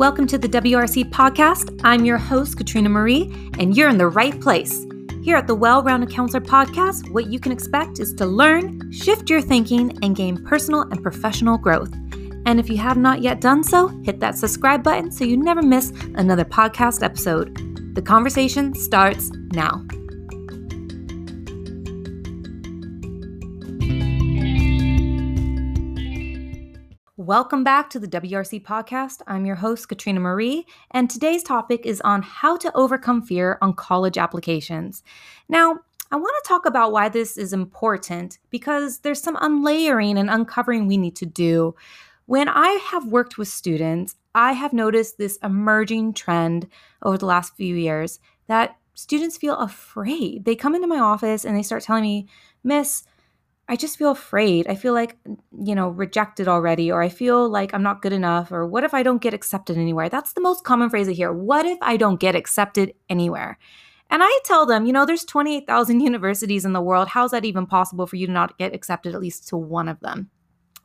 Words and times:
Welcome 0.00 0.26
to 0.28 0.38
the 0.38 0.48
WRC 0.48 1.10
podcast. 1.10 1.78
I'm 1.84 2.06
your 2.06 2.16
host, 2.16 2.56
Katrina 2.56 2.88
Marie, 2.88 3.30
and 3.58 3.76
you're 3.76 3.90
in 3.90 3.98
the 3.98 4.08
right 4.08 4.40
place. 4.40 4.86
Here 5.22 5.36
at 5.36 5.46
the 5.46 5.54
Well 5.54 5.82
Rounded 5.82 6.08
Counselor 6.08 6.40
podcast, 6.40 7.10
what 7.10 7.26
you 7.26 7.38
can 7.38 7.52
expect 7.52 8.00
is 8.00 8.14
to 8.14 8.24
learn, 8.24 8.90
shift 8.90 9.28
your 9.28 9.42
thinking, 9.42 10.02
and 10.02 10.16
gain 10.16 10.42
personal 10.42 10.88
and 10.90 11.02
professional 11.02 11.58
growth. 11.58 11.92
And 12.46 12.58
if 12.58 12.70
you 12.70 12.78
have 12.78 12.96
not 12.96 13.20
yet 13.20 13.42
done 13.42 13.62
so, 13.62 13.88
hit 14.02 14.20
that 14.20 14.38
subscribe 14.38 14.82
button 14.82 15.12
so 15.12 15.26
you 15.26 15.36
never 15.36 15.60
miss 15.60 15.90
another 16.14 16.46
podcast 16.46 17.02
episode. 17.02 17.94
The 17.94 18.00
conversation 18.00 18.72
starts 18.72 19.30
now. 19.52 19.84
Welcome 27.30 27.62
back 27.62 27.90
to 27.90 28.00
the 28.00 28.08
WRC 28.08 28.64
podcast. 28.64 29.22
I'm 29.28 29.46
your 29.46 29.54
host, 29.54 29.88
Katrina 29.88 30.18
Marie, 30.18 30.66
and 30.90 31.08
today's 31.08 31.44
topic 31.44 31.86
is 31.86 32.00
on 32.00 32.22
how 32.22 32.56
to 32.56 32.76
overcome 32.76 33.22
fear 33.22 33.56
on 33.62 33.74
college 33.74 34.18
applications. 34.18 35.04
Now, 35.48 35.78
I 36.10 36.16
want 36.16 36.34
to 36.42 36.48
talk 36.48 36.66
about 36.66 36.90
why 36.90 37.08
this 37.08 37.38
is 37.38 37.52
important 37.52 38.40
because 38.50 38.98
there's 38.98 39.22
some 39.22 39.38
unlayering 39.40 40.18
and 40.18 40.28
uncovering 40.28 40.88
we 40.88 40.96
need 40.96 41.14
to 41.14 41.24
do. 41.24 41.76
When 42.26 42.48
I 42.48 42.80
have 42.90 43.06
worked 43.06 43.38
with 43.38 43.46
students, 43.46 44.16
I 44.34 44.54
have 44.54 44.72
noticed 44.72 45.16
this 45.16 45.38
emerging 45.40 46.14
trend 46.14 46.66
over 47.00 47.16
the 47.16 47.26
last 47.26 47.54
few 47.54 47.76
years 47.76 48.18
that 48.48 48.76
students 48.94 49.36
feel 49.36 49.56
afraid. 49.56 50.44
They 50.44 50.56
come 50.56 50.74
into 50.74 50.88
my 50.88 50.98
office 50.98 51.44
and 51.44 51.56
they 51.56 51.62
start 51.62 51.84
telling 51.84 52.02
me, 52.02 52.26
Miss, 52.64 53.04
I 53.70 53.76
just 53.76 53.96
feel 53.96 54.10
afraid. 54.10 54.66
I 54.66 54.74
feel 54.74 54.94
like, 54.94 55.16
you 55.62 55.76
know, 55.76 55.90
rejected 55.90 56.48
already, 56.48 56.90
or 56.90 57.02
I 57.02 57.08
feel 57.08 57.48
like 57.48 57.72
I'm 57.72 57.84
not 57.84 58.02
good 58.02 58.12
enough, 58.12 58.50
or 58.50 58.66
what 58.66 58.82
if 58.82 58.92
I 58.92 59.04
don't 59.04 59.22
get 59.22 59.32
accepted 59.32 59.78
anywhere? 59.78 60.08
That's 60.08 60.32
the 60.32 60.40
most 60.40 60.64
common 60.64 60.90
phrase 60.90 61.08
I 61.08 61.12
hear. 61.12 61.32
What 61.32 61.64
if 61.66 61.78
I 61.80 61.96
don't 61.96 62.18
get 62.18 62.34
accepted 62.34 62.94
anywhere? 63.08 63.58
And 64.10 64.24
I 64.24 64.38
tell 64.44 64.66
them, 64.66 64.86
you 64.86 64.92
know, 64.92 65.06
there's 65.06 65.24
28,000 65.24 66.00
universities 66.10 66.64
in 66.64 66.72
the 66.72 66.80
world. 66.80 67.06
How's 67.06 67.30
that 67.30 67.44
even 67.44 67.64
possible 67.64 68.08
for 68.08 68.16
you 68.16 68.26
to 68.26 68.32
not 68.32 68.58
get 68.58 68.74
accepted 68.74 69.14
at 69.14 69.20
least 69.20 69.46
to 69.50 69.56
one 69.56 69.88
of 69.88 70.00
them? 70.00 70.30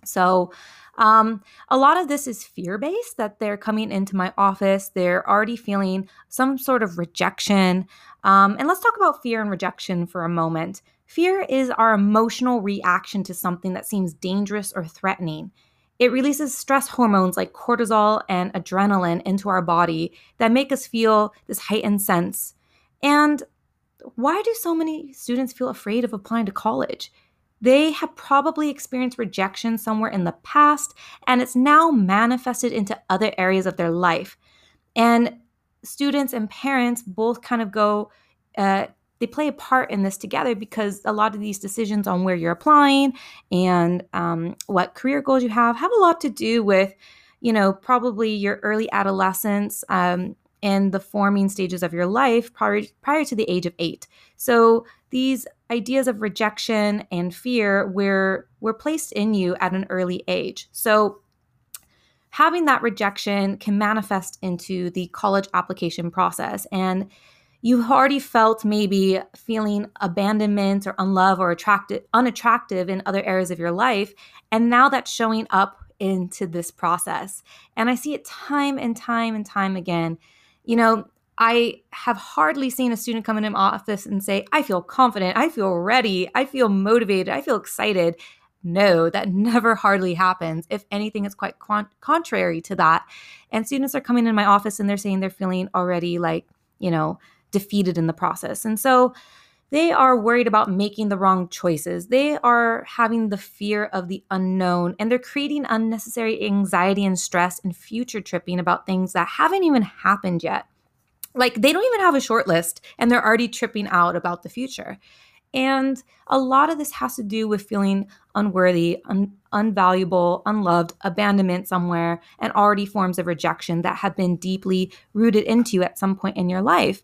So, 0.04 0.52
um, 1.00 1.42
a 1.70 1.78
lot 1.78 1.98
of 1.98 2.08
this 2.08 2.28
is 2.28 2.44
fear 2.44 2.78
based 2.78 3.18
that 3.18 3.40
they're 3.40 3.58
coming 3.58 3.92
into 3.92 4.16
my 4.16 4.32
office, 4.38 4.92
they're 4.94 5.28
already 5.28 5.56
feeling 5.56 6.08
some 6.30 6.60
sort 6.60 6.84
of 6.84 7.00
rejection. 7.00 7.88
Um, 8.24 8.56
and 8.60 8.68
let's 8.68 8.80
talk 8.80 8.96
about 8.96 9.24
fear 9.24 9.42
and 9.42 9.50
rejection 9.50 10.06
for 10.06 10.24
a 10.24 10.30
moment. 10.30 10.84
Fear 11.06 11.46
is 11.50 11.70
our 11.70 11.94
emotional 11.94 12.62
reaction 12.62 13.24
to 13.24 13.34
something 13.34 13.74
that 13.74 13.86
seems 13.86 14.14
dangerous 14.14 14.74
or 14.74 14.86
threatening. 14.86 15.52
It 15.98 16.12
releases 16.12 16.58
stress 16.58 16.88
hormones 16.90 17.38
like 17.38 17.54
cortisol 17.54 18.22
and 18.28 18.52
adrenaline 18.54 19.22
into 19.24 19.48
our 19.50 19.62
body 19.62 20.14
that 20.40 20.52
make 20.52 20.72
us 20.72 20.88
feel 20.88 21.34
this 21.48 21.60
heightened 21.60 22.02
sense. 22.02 22.56
And 23.02 23.44
why 24.16 24.42
do 24.44 24.54
so 24.60 24.76
many 24.76 25.14
students 25.14 25.54
feel 25.54 25.70
afraid 25.70 26.04
of 26.04 26.14
applying 26.14 26.48
to 26.48 26.52
college? 26.52 27.12
They 27.62 27.92
have 27.92 28.16
probably 28.16 28.70
experienced 28.70 29.18
rejection 29.18 29.78
somewhere 29.78 30.12
in 30.12 30.26
the 30.26 30.36
past, 30.44 30.94
and 31.26 31.42
it's 31.42 31.56
now 31.56 31.90
manifested 31.90 32.74
into 32.74 33.00
other 33.10 33.34
areas 33.38 33.66
of 33.66 33.78
their 33.78 33.90
life. 33.90 34.38
And 34.96 35.38
students 35.84 36.34
and 36.34 36.50
parents 36.50 37.02
both 37.02 37.42
kind 37.42 37.62
of 37.62 37.72
go 37.72 38.12
uh, 38.58 38.88
they 39.20 39.28
play 39.28 39.48
a 39.48 39.54
part 39.54 39.92
in 39.92 40.04
this 40.04 40.18
together 40.18 40.56
because 40.56 41.02
a 41.06 41.14
lot 41.14 41.36
of 41.36 41.42
these 41.42 41.60
decisions 41.60 42.08
on 42.08 42.24
where 42.24 42.36
you're 42.36 42.52
applying 42.52 43.14
and 43.52 44.04
um, 44.14 44.56
what 44.68 44.94
career 44.94 45.22
goals 45.22 45.44
you 45.44 45.50
have 45.50 45.78
have 45.78 45.92
a 45.92 46.02
lot 46.02 46.20
to 46.22 46.30
do 46.30 46.64
with 46.64 46.94
you 47.42 47.54
know 47.54 47.74
probably 47.74 48.34
your 48.34 48.60
early 48.64 48.92
adolescence 48.92 49.84
um, 49.90 50.36
and 50.66 50.92
the 50.92 51.00
forming 51.00 51.48
stages 51.48 51.84
of 51.84 51.94
your 51.94 52.08
life 52.08 52.52
prior, 52.52 52.82
prior 53.04 53.24
to 53.24 53.36
the 53.36 53.48
age 53.48 53.68
of 53.68 53.74
eight. 53.78 54.08
So 54.36 54.88
these 55.12 55.46
ideas 55.70 56.08
of 56.08 56.22
rejection 56.22 57.06
and 57.12 57.34
fear 57.34 57.88
were 57.88 58.48
were 58.62 58.74
placed 58.74 59.12
in 59.12 59.36
you 59.36 59.56
at 59.58 59.74
an 59.74 59.86
early 59.90 60.24
age. 60.28 60.68
So 60.72 61.22
having 62.30 62.66
that 62.66 62.82
rejection 62.82 63.58
can 63.58 63.78
manifest 63.78 64.40
into 64.42 64.90
the 64.90 65.08
college 65.08 65.48
application 65.54 66.10
process. 66.10 66.66
And 66.72 67.12
you've 67.66 67.90
already 67.90 68.20
felt 68.20 68.64
maybe 68.64 69.20
feeling 69.36 69.88
abandonment 70.00 70.86
or 70.86 70.94
unloved 71.00 71.42
or 71.42 71.50
attracted 71.50 72.04
unattractive 72.14 72.90
in 72.90 73.02
other 73.08 73.24
areas 73.24 73.50
of 73.50 73.58
your 73.58 73.72
life 73.72 74.14
and 74.52 74.70
now 74.70 74.88
that's 74.88 75.12
showing 75.12 75.48
up 75.50 75.84
into 76.00 76.46
this 76.46 76.70
process 76.70 77.42
and 77.76 77.90
i 77.90 77.96
see 77.96 78.14
it 78.14 78.24
time 78.24 78.78
and 78.78 78.96
time 78.96 79.34
and 79.34 79.48
time 79.48 79.76
again 79.76 80.16
you 80.64 80.76
know 80.76 81.08
i 81.40 81.74
have 81.90 82.18
hardly 82.18 82.70
seen 82.70 82.92
a 82.92 82.98
student 82.98 83.26
come 83.26 83.38
into 83.38 83.50
my 83.50 83.60
office 83.60 84.06
and 84.06 84.24
say 84.24 84.46
i 84.52 84.62
feel 84.62 84.82
confident 84.82 85.36
i 85.36 85.50
feel 85.50 85.74
ready 85.74 86.30
i 86.36 86.46
feel 86.46 86.70
motivated 86.70 87.30
i 87.30 87.42
feel 87.42 87.56
excited 87.56 88.16
no, 88.68 89.12
that 89.12 89.30
never 89.32 89.76
hardly 89.76 90.16
happens. 90.16 90.66
If 90.72 90.86
anything, 90.90 91.24
it's 91.24 91.36
quite 91.36 91.60
con- 91.60 91.88
contrary 92.02 92.62
to 92.62 92.76
that. 92.78 93.06
And 93.52 93.68
students 93.68 93.94
are 93.94 94.02
coming 94.02 94.26
in 94.26 94.34
my 94.34 94.46
office 94.46 94.80
and 94.80 94.90
they're 94.90 94.98
saying 94.98 95.20
they're 95.20 95.30
feeling 95.30 95.70
already 95.76 96.18
like, 96.18 96.48
you 96.80 96.90
know, 96.90 97.20
defeated 97.52 97.98
in 97.98 98.08
the 98.08 98.14
process. 98.14 98.66
And 98.66 98.80
so 98.80 99.14
they 99.72 99.92
are 99.92 100.18
worried 100.18 100.48
about 100.48 100.72
making 100.72 101.10
the 101.10 101.18
wrong 101.18 101.50
choices. 101.50 102.08
They 102.08 102.38
are 102.38 102.86
having 102.88 103.30
the 103.30 103.38
fear 103.38 103.86
of 103.86 104.08
the 104.08 104.24
unknown 104.30 104.96
and 105.00 105.12
they're 105.12 105.20
creating 105.20 105.66
unnecessary 105.68 106.46
anxiety 106.46 107.04
and 107.04 107.18
stress 107.20 107.60
and 107.64 107.76
future 107.76 108.22
tripping 108.22 108.60
about 108.60 108.86
things 108.86 109.14
that 109.14 109.28
haven't 109.28 109.64
even 109.64 109.82
happened 109.82 110.44
yet. 110.44 110.68
Like 111.34 111.56
they 111.56 111.74
don't 111.74 111.86
even 111.86 112.00
have 112.02 112.16
a 112.16 112.22
short 112.22 112.48
list 112.48 112.86
and 112.98 113.12
they're 113.12 113.26
already 113.26 113.48
tripping 113.48 113.88
out 113.88 114.16
about 114.16 114.44
the 114.44 114.50
future. 114.50 115.00
And 115.54 116.02
a 116.28 116.38
lot 116.38 116.70
of 116.70 116.78
this 116.78 116.92
has 116.92 117.16
to 117.16 117.24
do 117.24 117.48
with 117.48 117.68
feeling 117.68 118.08
unworthy, 118.36 119.02
un- 119.06 119.38
unvaluable, 119.54 120.42
unloved, 120.46 120.94
abandonment 121.02 121.68
somewhere, 121.68 122.22
and 122.40 122.52
already 122.54 122.86
forms 122.86 123.18
of 123.18 123.26
rejection 123.26 123.82
that 123.84 123.98
have 123.98 124.18
been 124.18 124.36
deeply 124.36 124.92
rooted 125.14 125.46
into 125.46 125.82
at 125.82 125.98
some 125.98 126.18
point 126.18 126.36
in 126.36 126.50
your 126.50 126.62
life. 126.62 127.04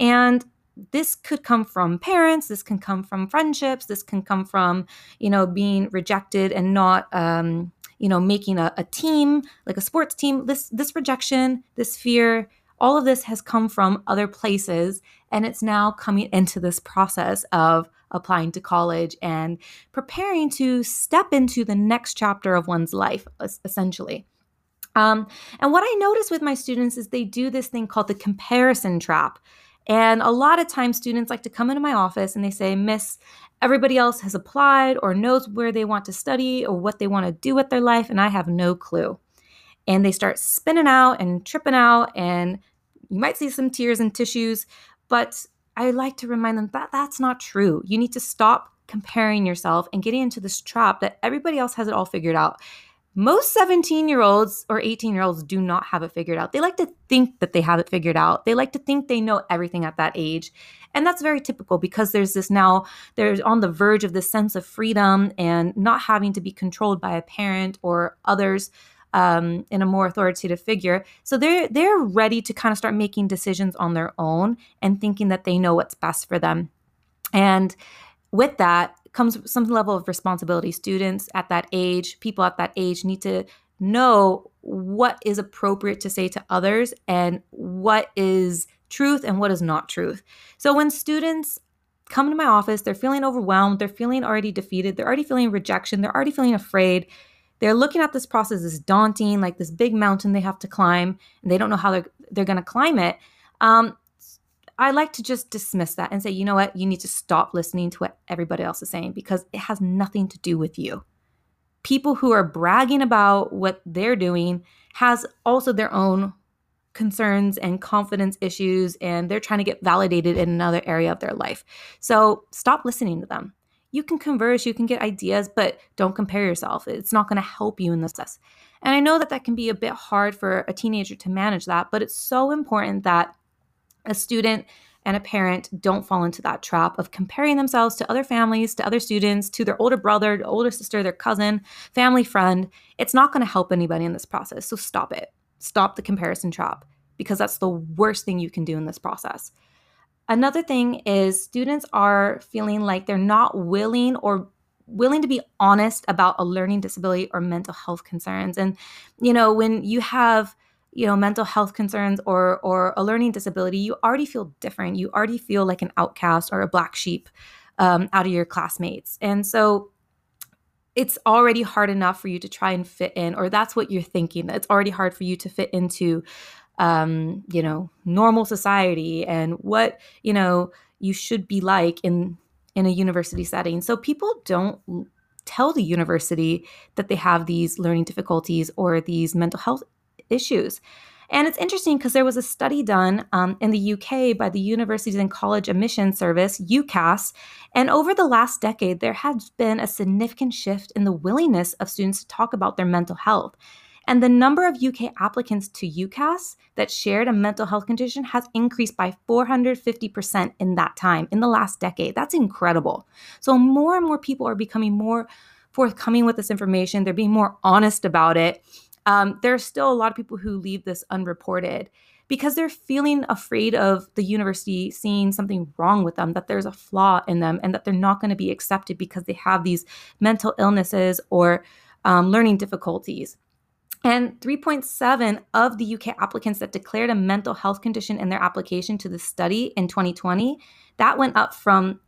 And 0.00 0.44
this 0.92 1.14
could 1.14 1.44
come 1.44 1.64
from 1.64 1.98
parents 1.98 2.48
this 2.48 2.62
can 2.62 2.78
come 2.78 3.02
from 3.02 3.26
friendships 3.26 3.84
this 3.84 4.02
can 4.02 4.22
come 4.22 4.46
from 4.46 4.86
you 5.18 5.28
know 5.28 5.46
being 5.46 5.90
rejected 5.90 6.52
and 6.52 6.72
not 6.72 7.06
um, 7.12 7.70
you 7.98 8.08
know 8.08 8.18
making 8.18 8.58
a, 8.58 8.72
a 8.78 8.84
team 8.84 9.42
like 9.66 9.76
a 9.76 9.82
sports 9.82 10.14
team. 10.14 10.46
This 10.46 10.68
this 10.70 10.96
rejection 10.96 11.62
this 11.76 11.96
fear 11.96 12.48
all 12.80 12.96
of 12.96 13.04
this 13.04 13.24
has 13.24 13.42
come 13.42 13.68
from 13.68 14.02
other 14.06 14.26
places. 14.26 15.02
And 15.30 15.44
it's 15.44 15.62
now 15.62 15.90
coming 15.90 16.28
into 16.32 16.58
this 16.58 16.80
process 16.80 17.44
of 17.52 17.88
applying 18.10 18.52
to 18.52 18.60
college 18.60 19.16
and 19.22 19.58
preparing 19.92 20.50
to 20.50 20.82
step 20.82 21.32
into 21.32 21.64
the 21.64 21.74
next 21.74 22.14
chapter 22.14 22.54
of 22.54 22.66
one's 22.66 22.92
life 22.92 23.26
essentially. 23.64 24.26
Um, 24.96 25.28
and 25.60 25.70
what 25.70 25.84
i 25.86 25.96
notice 26.00 26.32
with 26.32 26.42
my 26.42 26.54
students 26.54 26.96
is 26.96 27.08
they 27.08 27.22
do 27.22 27.48
this 27.48 27.68
thing 27.68 27.86
called 27.86 28.08
the 28.08 28.14
comparison 28.14 28.98
trap 28.98 29.38
and 29.90 30.22
a 30.22 30.30
lot 30.30 30.60
of 30.60 30.68
times, 30.68 30.96
students 30.96 31.30
like 31.30 31.42
to 31.42 31.50
come 31.50 31.68
into 31.68 31.80
my 31.80 31.94
office 31.94 32.36
and 32.36 32.44
they 32.44 32.52
say, 32.52 32.76
Miss, 32.76 33.18
everybody 33.60 33.98
else 33.98 34.20
has 34.20 34.36
applied 34.36 34.96
or 35.02 35.14
knows 35.14 35.48
where 35.48 35.72
they 35.72 35.84
want 35.84 36.04
to 36.04 36.12
study 36.12 36.64
or 36.64 36.78
what 36.78 37.00
they 37.00 37.08
want 37.08 37.26
to 37.26 37.32
do 37.32 37.56
with 37.56 37.70
their 37.70 37.80
life, 37.80 38.08
and 38.08 38.20
I 38.20 38.28
have 38.28 38.46
no 38.46 38.76
clue. 38.76 39.18
And 39.88 40.04
they 40.04 40.12
start 40.12 40.38
spinning 40.38 40.86
out 40.86 41.20
and 41.20 41.44
tripping 41.44 41.74
out, 41.74 42.16
and 42.16 42.60
you 43.08 43.18
might 43.18 43.36
see 43.36 43.50
some 43.50 43.68
tears 43.68 43.98
and 43.98 44.14
tissues, 44.14 44.64
but 45.08 45.44
I 45.76 45.90
like 45.90 46.16
to 46.18 46.28
remind 46.28 46.56
them 46.56 46.70
that 46.72 46.92
that's 46.92 47.18
not 47.18 47.40
true. 47.40 47.82
You 47.84 47.98
need 47.98 48.12
to 48.12 48.20
stop 48.20 48.72
comparing 48.86 49.44
yourself 49.44 49.88
and 49.92 50.04
getting 50.04 50.22
into 50.22 50.38
this 50.38 50.60
trap 50.60 51.00
that 51.00 51.18
everybody 51.24 51.58
else 51.58 51.74
has 51.74 51.88
it 51.88 51.94
all 51.94 52.06
figured 52.06 52.36
out 52.36 52.60
most 53.14 53.52
17 53.52 54.08
year 54.08 54.20
olds 54.20 54.64
or 54.68 54.80
18 54.80 55.14
year 55.14 55.22
olds 55.22 55.42
do 55.42 55.60
not 55.60 55.84
have 55.86 56.02
it 56.02 56.12
figured 56.12 56.38
out. 56.38 56.52
They 56.52 56.60
like 56.60 56.76
to 56.76 56.88
think 57.08 57.40
that 57.40 57.52
they 57.52 57.60
have 57.60 57.80
it 57.80 57.88
figured 57.88 58.16
out. 58.16 58.44
They 58.44 58.54
like 58.54 58.72
to 58.72 58.78
think 58.78 59.08
they 59.08 59.20
know 59.20 59.42
everything 59.50 59.84
at 59.84 59.96
that 59.96 60.12
age. 60.14 60.52
And 60.94 61.06
that's 61.06 61.22
very 61.22 61.40
typical 61.40 61.78
because 61.78 62.12
there's 62.12 62.32
this 62.32 62.50
now, 62.50 62.84
they're 63.14 63.36
on 63.44 63.60
the 63.60 63.70
verge 63.70 64.04
of 64.04 64.12
this 64.12 64.30
sense 64.30 64.54
of 64.54 64.66
freedom 64.66 65.32
and 65.38 65.76
not 65.76 66.02
having 66.02 66.32
to 66.34 66.40
be 66.40 66.52
controlled 66.52 67.00
by 67.00 67.16
a 67.16 67.22
parent 67.22 67.78
or 67.82 68.16
others 68.24 68.70
um, 69.12 69.64
in 69.70 69.82
a 69.82 69.86
more 69.86 70.06
authoritative 70.06 70.60
figure. 70.60 71.04
So 71.24 71.36
they're 71.36 71.68
they're 71.68 71.98
ready 71.98 72.40
to 72.42 72.52
kind 72.52 72.70
of 72.70 72.78
start 72.78 72.94
making 72.94 73.28
decisions 73.28 73.74
on 73.76 73.94
their 73.94 74.12
own 74.18 74.56
and 74.82 75.00
thinking 75.00 75.28
that 75.28 75.44
they 75.44 75.58
know 75.58 75.74
what's 75.74 75.94
best 75.94 76.28
for 76.28 76.38
them. 76.38 76.70
And 77.32 77.74
with 78.32 78.56
that, 78.58 78.96
comes 79.12 79.50
some 79.50 79.64
level 79.64 79.96
of 79.96 80.06
responsibility. 80.08 80.72
Students 80.72 81.28
at 81.34 81.48
that 81.48 81.66
age, 81.72 82.20
people 82.20 82.44
at 82.44 82.56
that 82.58 82.72
age 82.76 83.04
need 83.04 83.22
to 83.22 83.44
know 83.78 84.50
what 84.60 85.18
is 85.24 85.38
appropriate 85.38 86.00
to 86.00 86.10
say 86.10 86.28
to 86.28 86.44
others 86.50 86.92
and 87.08 87.42
what 87.50 88.10
is 88.14 88.66
truth 88.90 89.24
and 89.24 89.40
what 89.40 89.50
is 89.50 89.62
not 89.62 89.88
truth. 89.88 90.22
So 90.58 90.74
when 90.74 90.90
students 90.90 91.58
come 92.08 92.28
to 92.28 92.36
my 92.36 92.44
office, 92.44 92.82
they're 92.82 92.94
feeling 92.94 93.24
overwhelmed, 93.24 93.78
they're 93.78 93.88
feeling 93.88 94.24
already 94.24 94.52
defeated, 94.52 94.96
they're 94.96 95.06
already 95.06 95.22
feeling 95.22 95.50
rejection, 95.50 96.00
they're 96.00 96.14
already 96.14 96.32
feeling 96.32 96.54
afraid. 96.54 97.06
they're 97.60 97.74
looking 97.74 98.00
at 98.00 98.12
this 98.12 98.26
process 98.26 98.64
as 98.64 98.80
daunting, 98.80 99.40
like 99.40 99.58
this 99.58 99.70
big 99.70 99.94
mountain 99.94 100.32
they 100.32 100.40
have 100.40 100.58
to 100.58 100.68
climb, 100.68 101.18
and 101.42 101.52
they 101.52 101.58
don't 101.58 101.70
know 101.70 101.76
how 101.76 101.90
they're, 101.90 102.06
they're 102.30 102.44
going 102.44 102.56
to 102.56 102.62
climb 102.62 102.98
it. 102.98 103.16
Um, 103.60 103.96
I 104.80 104.92
like 104.92 105.12
to 105.12 105.22
just 105.22 105.50
dismiss 105.50 105.94
that 105.96 106.10
and 106.10 106.22
say, 106.22 106.30
you 106.30 106.44
know 106.44 106.54
what, 106.54 106.74
you 106.74 106.86
need 106.86 107.00
to 107.00 107.08
stop 107.08 107.52
listening 107.52 107.90
to 107.90 107.98
what 107.98 108.18
everybody 108.28 108.62
else 108.62 108.80
is 108.80 108.88
saying 108.88 109.12
because 109.12 109.44
it 109.52 109.58
has 109.58 109.78
nothing 109.78 110.26
to 110.28 110.38
do 110.38 110.56
with 110.56 110.78
you. 110.78 111.04
People 111.82 112.14
who 112.14 112.30
are 112.30 112.42
bragging 112.42 113.02
about 113.02 113.52
what 113.52 113.82
they're 113.84 114.16
doing 114.16 114.64
has 114.94 115.26
also 115.44 115.74
their 115.74 115.92
own 115.92 116.32
concerns 116.94 117.58
and 117.58 117.82
confidence 117.82 118.38
issues 118.40 118.96
and 119.02 119.30
they're 119.30 119.38
trying 119.38 119.58
to 119.58 119.64
get 119.64 119.84
validated 119.84 120.38
in 120.38 120.48
another 120.48 120.80
area 120.86 121.12
of 121.12 121.20
their 121.20 121.34
life. 121.34 121.62
So 122.00 122.44
stop 122.50 122.86
listening 122.86 123.20
to 123.20 123.26
them. 123.26 123.52
You 123.92 124.02
can 124.02 124.18
converse, 124.18 124.64
you 124.64 124.72
can 124.72 124.86
get 124.86 125.02
ideas, 125.02 125.50
but 125.54 125.78
don't 125.96 126.14
compare 126.14 126.46
yourself. 126.46 126.88
It's 126.88 127.12
not 127.12 127.28
going 127.28 127.36
to 127.36 127.42
help 127.42 127.80
you 127.80 127.92
in 127.92 128.00
this 128.00 128.14
process. 128.14 128.38
And 128.82 128.94
I 128.94 129.00
know 129.00 129.18
that 129.18 129.28
that 129.28 129.44
can 129.44 129.54
be 129.54 129.68
a 129.68 129.74
bit 129.74 129.92
hard 129.92 130.34
for 130.34 130.64
a 130.68 130.72
teenager 130.72 131.14
to 131.16 131.28
manage 131.28 131.66
that, 131.66 131.88
but 131.92 132.00
it's 132.00 132.16
so 132.16 132.50
important 132.50 133.04
that 133.04 133.34
a 134.04 134.14
student 134.14 134.66
and 135.04 135.16
a 135.16 135.20
parent 135.20 135.68
don't 135.80 136.06
fall 136.06 136.24
into 136.24 136.42
that 136.42 136.62
trap 136.62 136.98
of 136.98 137.10
comparing 137.10 137.56
themselves 137.56 137.96
to 137.96 138.10
other 138.10 138.22
families, 138.22 138.74
to 138.74 138.86
other 138.86 139.00
students, 139.00 139.48
to 139.50 139.64
their 139.64 139.80
older 139.80 139.96
brother, 139.96 140.42
older 140.44 140.70
sister, 140.70 141.02
their 141.02 141.12
cousin, 141.12 141.62
family 141.94 142.24
friend. 142.24 142.68
It's 142.98 143.14
not 143.14 143.32
going 143.32 143.44
to 143.44 143.50
help 143.50 143.72
anybody 143.72 144.04
in 144.04 144.12
this 144.12 144.26
process. 144.26 144.66
So 144.66 144.76
stop 144.76 145.12
it. 145.12 145.32
Stop 145.58 145.96
the 145.96 146.02
comparison 146.02 146.50
trap 146.50 146.84
because 147.16 147.38
that's 147.38 147.58
the 147.58 147.68
worst 147.68 148.24
thing 148.24 148.38
you 148.38 148.50
can 148.50 148.64
do 148.64 148.76
in 148.76 148.86
this 148.86 148.98
process. 148.98 149.52
Another 150.28 150.62
thing 150.62 151.00
is 151.06 151.42
students 151.42 151.84
are 151.92 152.40
feeling 152.40 152.82
like 152.82 153.06
they're 153.06 153.18
not 153.18 153.58
willing 153.58 154.16
or 154.16 154.48
willing 154.86 155.22
to 155.22 155.28
be 155.28 155.40
honest 155.58 156.04
about 156.08 156.36
a 156.38 156.44
learning 156.44 156.80
disability 156.80 157.28
or 157.32 157.40
mental 157.40 157.74
health 157.74 158.04
concerns. 158.04 158.58
And 158.58 158.76
you 159.20 159.32
know, 159.32 159.52
when 159.52 159.82
you 159.82 160.00
have 160.00 160.54
you 160.92 161.06
know 161.06 161.16
mental 161.16 161.44
health 161.44 161.74
concerns 161.74 162.20
or 162.26 162.58
or 162.60 162.92
a 162.96 163.04
learning 163.04 163.32
disability 163.32 163.78
you 163.78 163.96
already 164.02 164.26
feel 164.26 164.52
different. 164.60 164.96
You 164.96 165.10
already 165.10 165.38
feel 165.38 165.64
like 165.64 165.82
an 165.82 165.92
outcast 165.96 166.50
or 166.52 166.60
a 166.60 166.68
black 166.68 166.94
sheep 166.96 167.28
um, 167.78 168.08
out 168.12 168.26
of 168.26 168.32
your 168.32 168.44
classmates. 168.44 169.18
And 169.20 169.46
so 169.46 169.90
it's 170.96 171.18
already 171.24 171.62
hard 171.62 171.88
enough 171.88 172.20
for 172.20 172.28
you 172.28 172.38
to 172.40 172.48
try 172.48 172.72
and 172.72 172.86
fit 172.86 173.12
in 173.14 173.34
or 173.34 173.48
that's 173.48 173.76
what 173.76 173.90
you're 173.90 174.02
thinking. 174.02 174.50
It's 174.50 174.66
already 174.68 174.90
hard 174.90 175.14
for 175.14 175.24
you 175.24 175.36
to 175.36 175.48
fit 175.48 175.70
into 175.70 176.22
um, 176.78 177.44
you 177.52 177.62
know 177.62 177.90
normal 178.04 178.44
society 178.44 179.26
and 179.26 179.54
what 179.54 180.00
you 180.22 180.32
know 180.32 180.72
you 180.98 181.12
should 181.12 181.46
be 181.46 181.60
like 181.60 182.00
in 182.02 182.36
in 182.74 182.86
a 182.86 182.90
university 182.90 183.44
setting. 183.44 183.80
So 183.80 183.96
people 183.96 184.42
don't 184.44 184.80
tell 185.44 185.72
the 185.72 185.82
university 185.82 186.66
that 186.94 187.08
they 187.08 187.16
have 187.16 187.46
these 187.46 187.78
learning 187.78 188.04
difficulties 188.04 188.70
or 188.76 189.00
these 189.00 189.34
mental 189.34 189.58
health 189.58 189.82
issues. 190.30 190.80
And 191.30 191.46
it's 191.46 191.58
interesting 191.58 191.96
because 191.96 192.12
there 192.12 192.24
was 192.24 192.36
a 192.36 192.42
study 192.42 192.82
done 192.82 193.24
um, 193.32 193.56
in 193.60 193.70
the 193.70 193.92
UK 193.92 194.36
by 194.36 194.48
the 194.48 194.60
Universities 194.60 195.14
and 195.14 195.30
College 195.30 195.68
Admission 195.68 196.12
Service, 196.12 196.60
UCAS, 196.60 197.32
and 197.72 197.88
over 197.88 198.14
the 198.14 198.26
last 198.26 198.60
decade, 198.60 198.98
there 198.98 199.12
has 199.12 199.50
been 199.50 199.78
a 199.78 199.86
significant 199.86 200.52
shift 200.52 200.92
in 200.96 201.04
the 201.04 201.12
willingness 201.12 201.72
of 201.74 201.88
students 201.88 202.20
to 202.20 202.28
talk 202.28 202.52
about 202.52 202.76
their 202.76 202.86
mental 202.86 203.14
health. 203.14 203.54
And 204.08 204.20
the 204.20 204.28
number 204.28 204.66
of 204.66 204.82
UK 204.82 205.12
applicants 205.20 205.68
to 205.68 205.88
UCAS 205.88 206.56
that 206.74 206.90
shared 206.90 207.28
a 207.28 207.32
mental 207.32 207.66
health 207.66 207.86
condition 207.86 208.24
has 208.24 208.48
increased 208.54 208.96
by 208.96 209.14
450% 209.28 210.52
in 210.58 210.74
that 210.74 210.96
time, 210.96 211.28
in 211.30 211.38
the 211.38 211.46
last 211.46 211.78
decade. 211.78 212.16
That's 212.16 212.34
incredible. 212.34 213.06
So, 213.38 213.56
more 213.56 213.96
and 213.96 214.04
more 214.04 214.18
people 214.18 214.48
are 214.48 214.56
becoming 214.56 214.94
more 214.94 215.28
forthcoming 215.70 216.24
with 216.24 216.34
this 216.34 216.50
information, 216.50 217.04
they're 217.04 217.14
being 217.14 217.30
more 217.30 217.56
honest 217.62 218.04
about 218.04 218.36
it 218.36 218.64
um, 219.06 219.38
there's 219.42 219.64
still 219.64 219.90
a 219.90 219.94
lot 219.94 220.10
of 220.10 220.16
people 220.16 220.36
who 220.36 220.58
leave 220.58 220.84
this 220.84 221.04
unreported 221.10 221.90
because 222.28 222.54
they're 222.54 222.68
feeling 222.68 223.24
afraid 223.28 223.74
of 223.74 224.06
the 224.14 224.22
university 224.22 224.90
seeing 224.90 225.32
something 225.32 225.72
wrong 225.76 226.04
with 226.04 226.14
them, 226.14 226.32
that 226.32 226.46
there's 226.46 226.64
a 226.64 226.72
flaw 226.72 227.20
in 227.26 227.40
them, 227.40 227.58
and 227.64 227.74
that 227.74 227.84
they're 227.84 227.92
not 227.92 228.20
going 228.20 228.28
to 228.28 228.36
be 228.36 228.52
accepted 228.52 228.96
because 228.96 229.24
they 229.24 229.32
have 229.32 229.64
these 229.64 229.84
mental 230.20 230.54
illnesses 230.56 231.20
or 231.30 231.64
um, 232.04 232.30
learning 232.30 232.56
difficulties. 232.56 233.36
And 234.04 234.40
3.7 234.40 235.40
of 235.52 235.76
the 235.76 235.94
UK 235.94 236.08
applicants 236.20 236.60
that 236.60 236.72
declared 236.72 237.10
a 237.10 237.14
mental 237.14 237.52
health 237.52 237.82
condition 237.82 238.18
in 238.18 238.28
their 238.28 238.42
application 238.42 238.96
to 238.98 239.08
the 239.08 239.18
study 239.18 239.72
in 239.76 239.88
2020, 239.88 240.58
that 240.98 241.18
went 241.18 241.36
up 241.36 241.52
from 241.52 242.00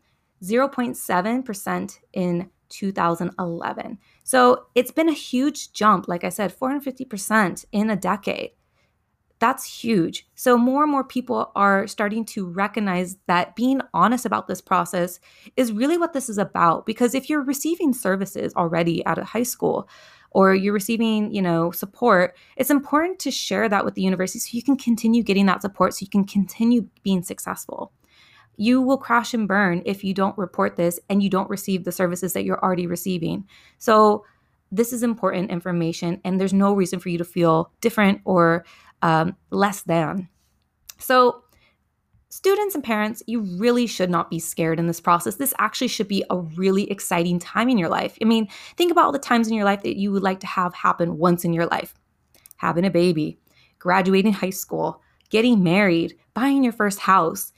0.7% 0.43 1.99
in 2.12 2.50
2011. 2.73 3.99
So 4.25 4.67
it's 4.75 4.91
been 4.91 5.09
a 5.09 5.13
huge 5.13 5.73
jump, 5.73 6.09
like 6.09 6.25
I 6.25 6.29
said, 6.29 6.57
450% 6.57 7.65
in 7.73 7.91
a 7.91 7.97
decade. 7.97 8.51
That's 9.39 9.65
huge. 9.65 10.29
So 10.37 10.57
more 10.57 10.85
and 10.85 10.93
more 10.93 11.03
people 11.03 11.51
are 11.57 11.89
starting 11.89 12.25
to 12.27 12.47
recognize 12.47 13.17
that 13.27 13.57
being 13.57 13.81
honest 13.93 14.25
about 14.25 14.47
this 14.47 14.61
process 14.61 15.19
is 15.57 15.73
really 15.73 15.99
what 15.99 16.13
this 16.13 16.29
is 16.29 16.39
about. 16.39 16.87
Because 16.87 17.15
if 17.15 17.29
you're 17.29 17.43
receiving 17.43 17.93
services 17.93 18.55
already 18.55 19.05
out 19.05 19.19
of 19.19 19.25
high 19.25 19.43
school, 19.43 19.89
or 20.35 20.55
you're 20.55 20.73
receiving, 20.73 21.33
you 21.35 21.43
know, 21.43 21.71
support, 21.71 22.37
it's 22.57 22.71
important 22.71 23.19
to 23.19 23.31
share 23.31 23.69
that 23.69 23.85
with 23.85 23.95
the 23.95 24.03
university 24.03 24.39
so 24.39 24.49
you 24.53 24.63
can 24.63 24.77
continue 24.77 25.23
getting 25.23 25.47
that 25.47 25.61
support 25.61 25.93
so 25.93 26.03
you 26.03 26.09
can 26.09 26.25
continue 26.25 26.89
being 27.03 27.23
successful 27.23 27.93
you 28.56 28.81
will 28.81 28.99
crash 28.99 29.34
and 29.34 29.49
burn 29.49 29.82
if 29.84 30.04
you 30.04 30.14
don't 30.14 30.37
report 30.37 30.76
this 30.76 31.00
and 31.08 31.22
you 31.22 31.31
don't 31.31 31.50
receive 31.50 31.84
the 31.84 31.93
services 31.93 32.32
that 32.32 32.44
you're 32.44 32.62
already 32.62 32.87
receiving. 32.87 33.46
So, 33.78 34.25
this 34.75 34.93
is 34.93 35.02
important 35.02 35.50
information, 35.50 36.19
and 36.25 36.40
there's 36.40 36.54
no 36.54 36.72
reason 36.72 36.99
for 36.99 37.10
you 37.10 37.19
to 37.19 37.25
feel 37.25 37.70
different 37.82 38.22
or 38.25 38.64
um, 39.02 39.37
less 39.50 39.82
than. 39.82 40.28
So, 40.99 41.43
students 42.31 42.75
and 42.75 42.82
parents, 42.82 43.22
you 43.26 43.43
really 43.58 43.87
should 43.87 44.08
not 44.08 44.31
be 44.31 44.38
scared 44.38 44.78
in 44.78 44.87
this 44.87 45.00
process. 45.00 45.37
This 45.37 45.52
actually 45.58 45.88
should 45.88 46.08
be 46.08 46.25
a 46.31 46.38
really 46.38 46.90
exciting 46.90 47.38
time 47.38 47.69
in 47.69 47.76
your 47.76 47.90
life. 47.90 48.16
I 48.22 48.25
mean, 48.25 48.49
think 48.78 48.90
about 48.90 49.04
all 49.04 49.12
the 49.12 49.19
times 49.19 49.49
in 49.49 49.54
your 49.54 49.66
life 49.66 49.82
that 49.82 49.99
you 49.99 50.10
would 50.12 50.22
like 50.22 50.40
to 50.40 50.46
have 50.46 50.72
happen 50.72 51.19
once 51.19 51.44
in 51.44 51.52
your 51.52 51.66
life 51.66 51.94
having 52.56 52.84
a 52.87 52.90
baby, 52.90 53.38
graduating 53.81 54.32
high 54.32 54.50
school, 54.50 55.02
getting 55.31 55.62
married, 55.64 56.14
buying 56.32 56.62
your 56.62 56.72
first 56.72 57.00
house 57.00 57.52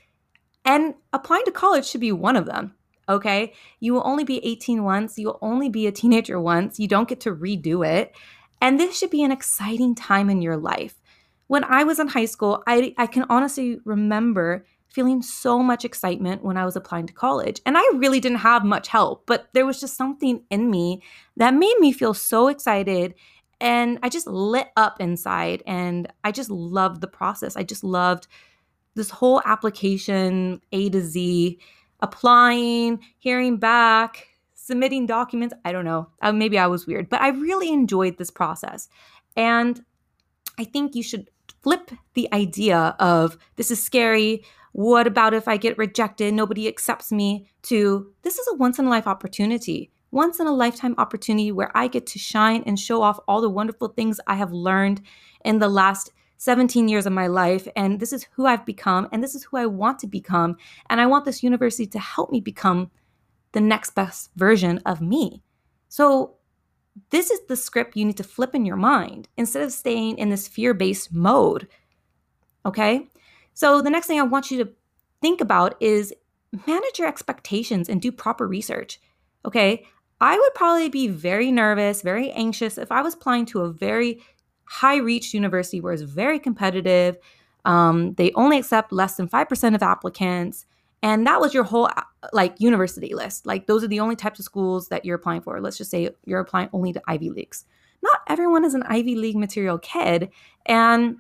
and 0.64 0.94
applying 1.12 1.44
to 1.44 1.52
college 1.52 1.86
should 1.86 2.00
be 2.00 2.12
one 2.12 2.36
of 2.36 2.46
them. 2.46 2.74
Okay. 3.08 3.52
You 3.80 3.92
will 3.92 4.02
only 4.06 4.24
be 4.24 4.44
18 4.44 4.82
once. 4.82 5.18
You 5.18 5.26
will 5.26 5.38
only 5.42 5.68
be 5.68 5.86
a 5.86 5.92
teenager 5.92 6.40
once. 6.40 6.78
You 6.78 6.88
don't 6.88 7.08
get 7.08 7.20
to 7.20 7.34
redo 7.34 7.86
it. 7.86 8.14
And 8.60 8.80
this 8.80 8.98
should 8.98 9.10
be 9.10 9.22
an 9.22 9.32
exciting 9.32 9.94
time 9.94 10.30
in 10.30 10.40
your 10.40 10.56
life. 10.56 11.00
When 11.48 11.64
I 11.64 11.84
was 11.84 11.98
in 11.98 12.08
high 12.08 12.24
school, 12.24 12.62
I, 12.66 12.94
I 12.96 13.06
can 13.06 13.26
honestly 13.28 13.78
remember 13.84 14.64
feeling 14.88 15.20
so 15.20 15.58
much 15.58 15.84
excitement 15.84 16.44
when 16.44 16.56
I 16.56 16.64
was 16.64 16.76
applying 16.76 17.06
to 17.08 17.12
college. 17.12 17.60
And 17.66 17.76
I 17.76 17.82
really 17.96 18.20
didn't 18.20 18.38
have 18.38 18.64
much 18.64 18.88
help, 18.88 19.26
but 19.26 19.48
there 19.52 19.66
was 19.66 19.80
just 19.80 19.96
something 19.96 20.44
in 20.50 20.70
me 20.70 21.02
that 21.36 21.52
made 21.52 21.76
me 21.80 21.92
feel 21.92 22.14
so 22.14 22.48
excited. 22.48 23.14
And 23.60 23.98
I 24.02 24.08
just 24.08 24.26
lit 24.26 24.68
up 24.76 25.00
inside 25.00 25.62
and 25.66 26.10
I 26.22 26.32
just 26.32 26.48
loved 26.48 27.00
the 27.00 27.08
process. 27.08 27.56
I 27.56 27.64
just 27.64 27.82
loved 27.82 28.28
this 28.94 29.10
whole 29.10 29.42
application 29.44 30.60
A 30.72 30.88
to 30.90 31.00
Z, 31.00 31.58
applying, 32.00 33.00
hearing 33.18 33.56
back, 33.56 34.28
submitting 34.54 35.06
documents. 35.06 35.54
I 35.64 35.72
don't 35.72 35.84
know. 35.84 36.08
Uh, 36.22 36.32
maybe 36.32 36.58
I 36.58 36.66
was 36.66 36.86
weird, 36.86 37.08
but 37.08 37.20
I 37.20 37.28
really 37.28 37.70
enjoyed 37.70 38.18
this 38.18 38.30
process. 38.30 38.88
And 39.36 39.84
I 40.58 40.64
think 40.64 40.94
you 40.94 41.02
should 41.02 41.30
flip 41.62 41.90
the 42.14 42.32
idea 42.32 42.94
of 42.98 43.36
this 43.56 43.70
is 43.70 43.82
scary. 43.82 44.44
What 44.72 45.06
about 45.06 45.34
if 45.34 45.48
I 45.48 45.56
get 45.56 45.78
rejected? 45.78 46.34
Nobody 46.34 46.68
accepts 46.68 47.10
me. 47.10 47.48
To 47.64 48.12
this 48.22 48.38
is 48.38 48.46
a 48.52 48.56
once 48.56 48.78
in 48.78 48.84
a 48.84 48.90
life 48.90 49.06
opportunity, 49.06 49.90
once 50.10 50.38
in 50.38 50.46
a 50.46 50.52
lifetime 50.52 50.94
opportunity 50.98 51.50
where 51.50 51.70
I 51.74 51.88
get 51.88 52.06
to 52.08 52.18
shine 52.18 52.62
and 52.66 52.78
show 52.78 53.02
off 53.02 53.18
all 53.26 53.40
the 53.40 53.50
wonderful 53.50 53.88
things 53.88 54.20
I 54.26 54.34
have 54.34 54.52
learned 54.52 55.00
in 55.44 55.58
the 55.58 55.68
last 55.68 56.12
17 56.44 56.88
years 56.88 57.06
of 57.06 57.12
my 57.14 57.26
life 57.26 57.66
and 57.74 57.98
this 57.98 58.12
is 58.12 58.26
who 58.32 58.44
I've 58.44 58.66
become 58.66 59.08
and 59.10 59.22
this 59.22 59.34
is 59.34 59.44
who 59.44 59.56
I 59.56 59.64
want 59.64 59.98
to 60.00 60.06
become 60.06 60.58
and 60.90 61.00
I 61.00 61.06
want 61.06 61.24
this 61.24 61.42
university 61.42 61.86
to 61.86 61.98
help 61.98 62.30
me 62.30 62.40
become 62.40 62.90
the 63.52 63.62
next 63.62 63.94
best 63.94 64.28
version 64.36 64.78
of 64.84 65.00
me. 65.00 65.42
So 65.88 66.34
this 67.08 67.30
is 67.30 67.40
the 67.46 67.56
script 67.56 67.96
you 67.96 68.04
need 68.04 68.18
to 68.18 68.24
flip 68.24 68.54
in 68.54 68.66
your 68.66 68.76
mind 68.76 69.26
instead 69.38 69.62
of 69.62 69.72
staying 69.72 70.18
in 70.18 70.28
this 70.28 70.46
fear-based 70.46 71.14
mode. 71.14 71.66
Okay? 72.66 73.08
So 73.54 73.80
the 73.80 73.88
next 73.88 74.06
thing 74.06 74.20
I 74.20 74.24
want 74.24 74.50
you 74.50 74.62
to 74.62 74.70
think 75.22 75.40
about 75.40 75.76
is 75.80 76.12
manage 76.66 76.98
your 76.98 77.08
expectations 77.08 77.88
and 77.88 78.02
do 78.02 78.12
proper 78.12 78.46
research. 78.46 79.00
Okay? 79.46 79.86
I 80.20 80.38
would 80.38 80.54
probably 80.54 80.90
be 80.90 81.08
very 81.08 81.50
nervous, 81.50 82.02
very 82.02 82.30
anxious 82.32 82.76
if 82.76 82.92
I 82.92 83.00
was 83.00 83.14
applying 83.14 83.46
to 83.46 83.62
a 83.62 83.72
very 83.72 84.20
high 84.66 84.96
reach 84.96 85.34
university 85.34 85.80
where 85.80 85.92
it's 85.92 86.02
very 86.02 86.38
competitive. 86.38 87.16
Um, 87.64 88.14
they 88.14 88.32
only 88.32 88.58
accept 88.58 88.92
less 88.92 89.16
than 89.16 89.28
5% 89.28 89.74
of 89.74 89.82
applicants. 89.82 90.66
And 91.02 91.26
that 91.26 91.40
was 91.40 91.52
your 91.52 91.64
whole 91.64 91.86
uh, 91.86 92.02
like 92.32 92.54
university 92.58 93.14
list. 93.14 93.46
Like 93.46 93.66
those 93.66 93.84
are 93.84 93.88
the 93.88 94.00
only 94.00 94.16
types 94.16 94.38
of 94.38 94.44
schools 94.44 94.88
that 94.88 95.04
you're 95.04 95.16
applying 95.16 95.42
for. 95.42 95.60
Let's 95.60 95.76
just 95.76 95.90
say 95.90 96.08
you're 96.24 96.40
applying 96.40 96.70
only 96.72 96.92
to 96.92 97.02
Ivy 97.06 97.30
Leagues. 97.30 97.64
not 98.02 98.20
everyone 98.26 98.64
is 98.64 98.74
an 98.74 98.84
Ivy 98.84 99.14
League 99.14 99.36
material 99.36 99.78
kid. 99.78 100.30
And 100.66 101.18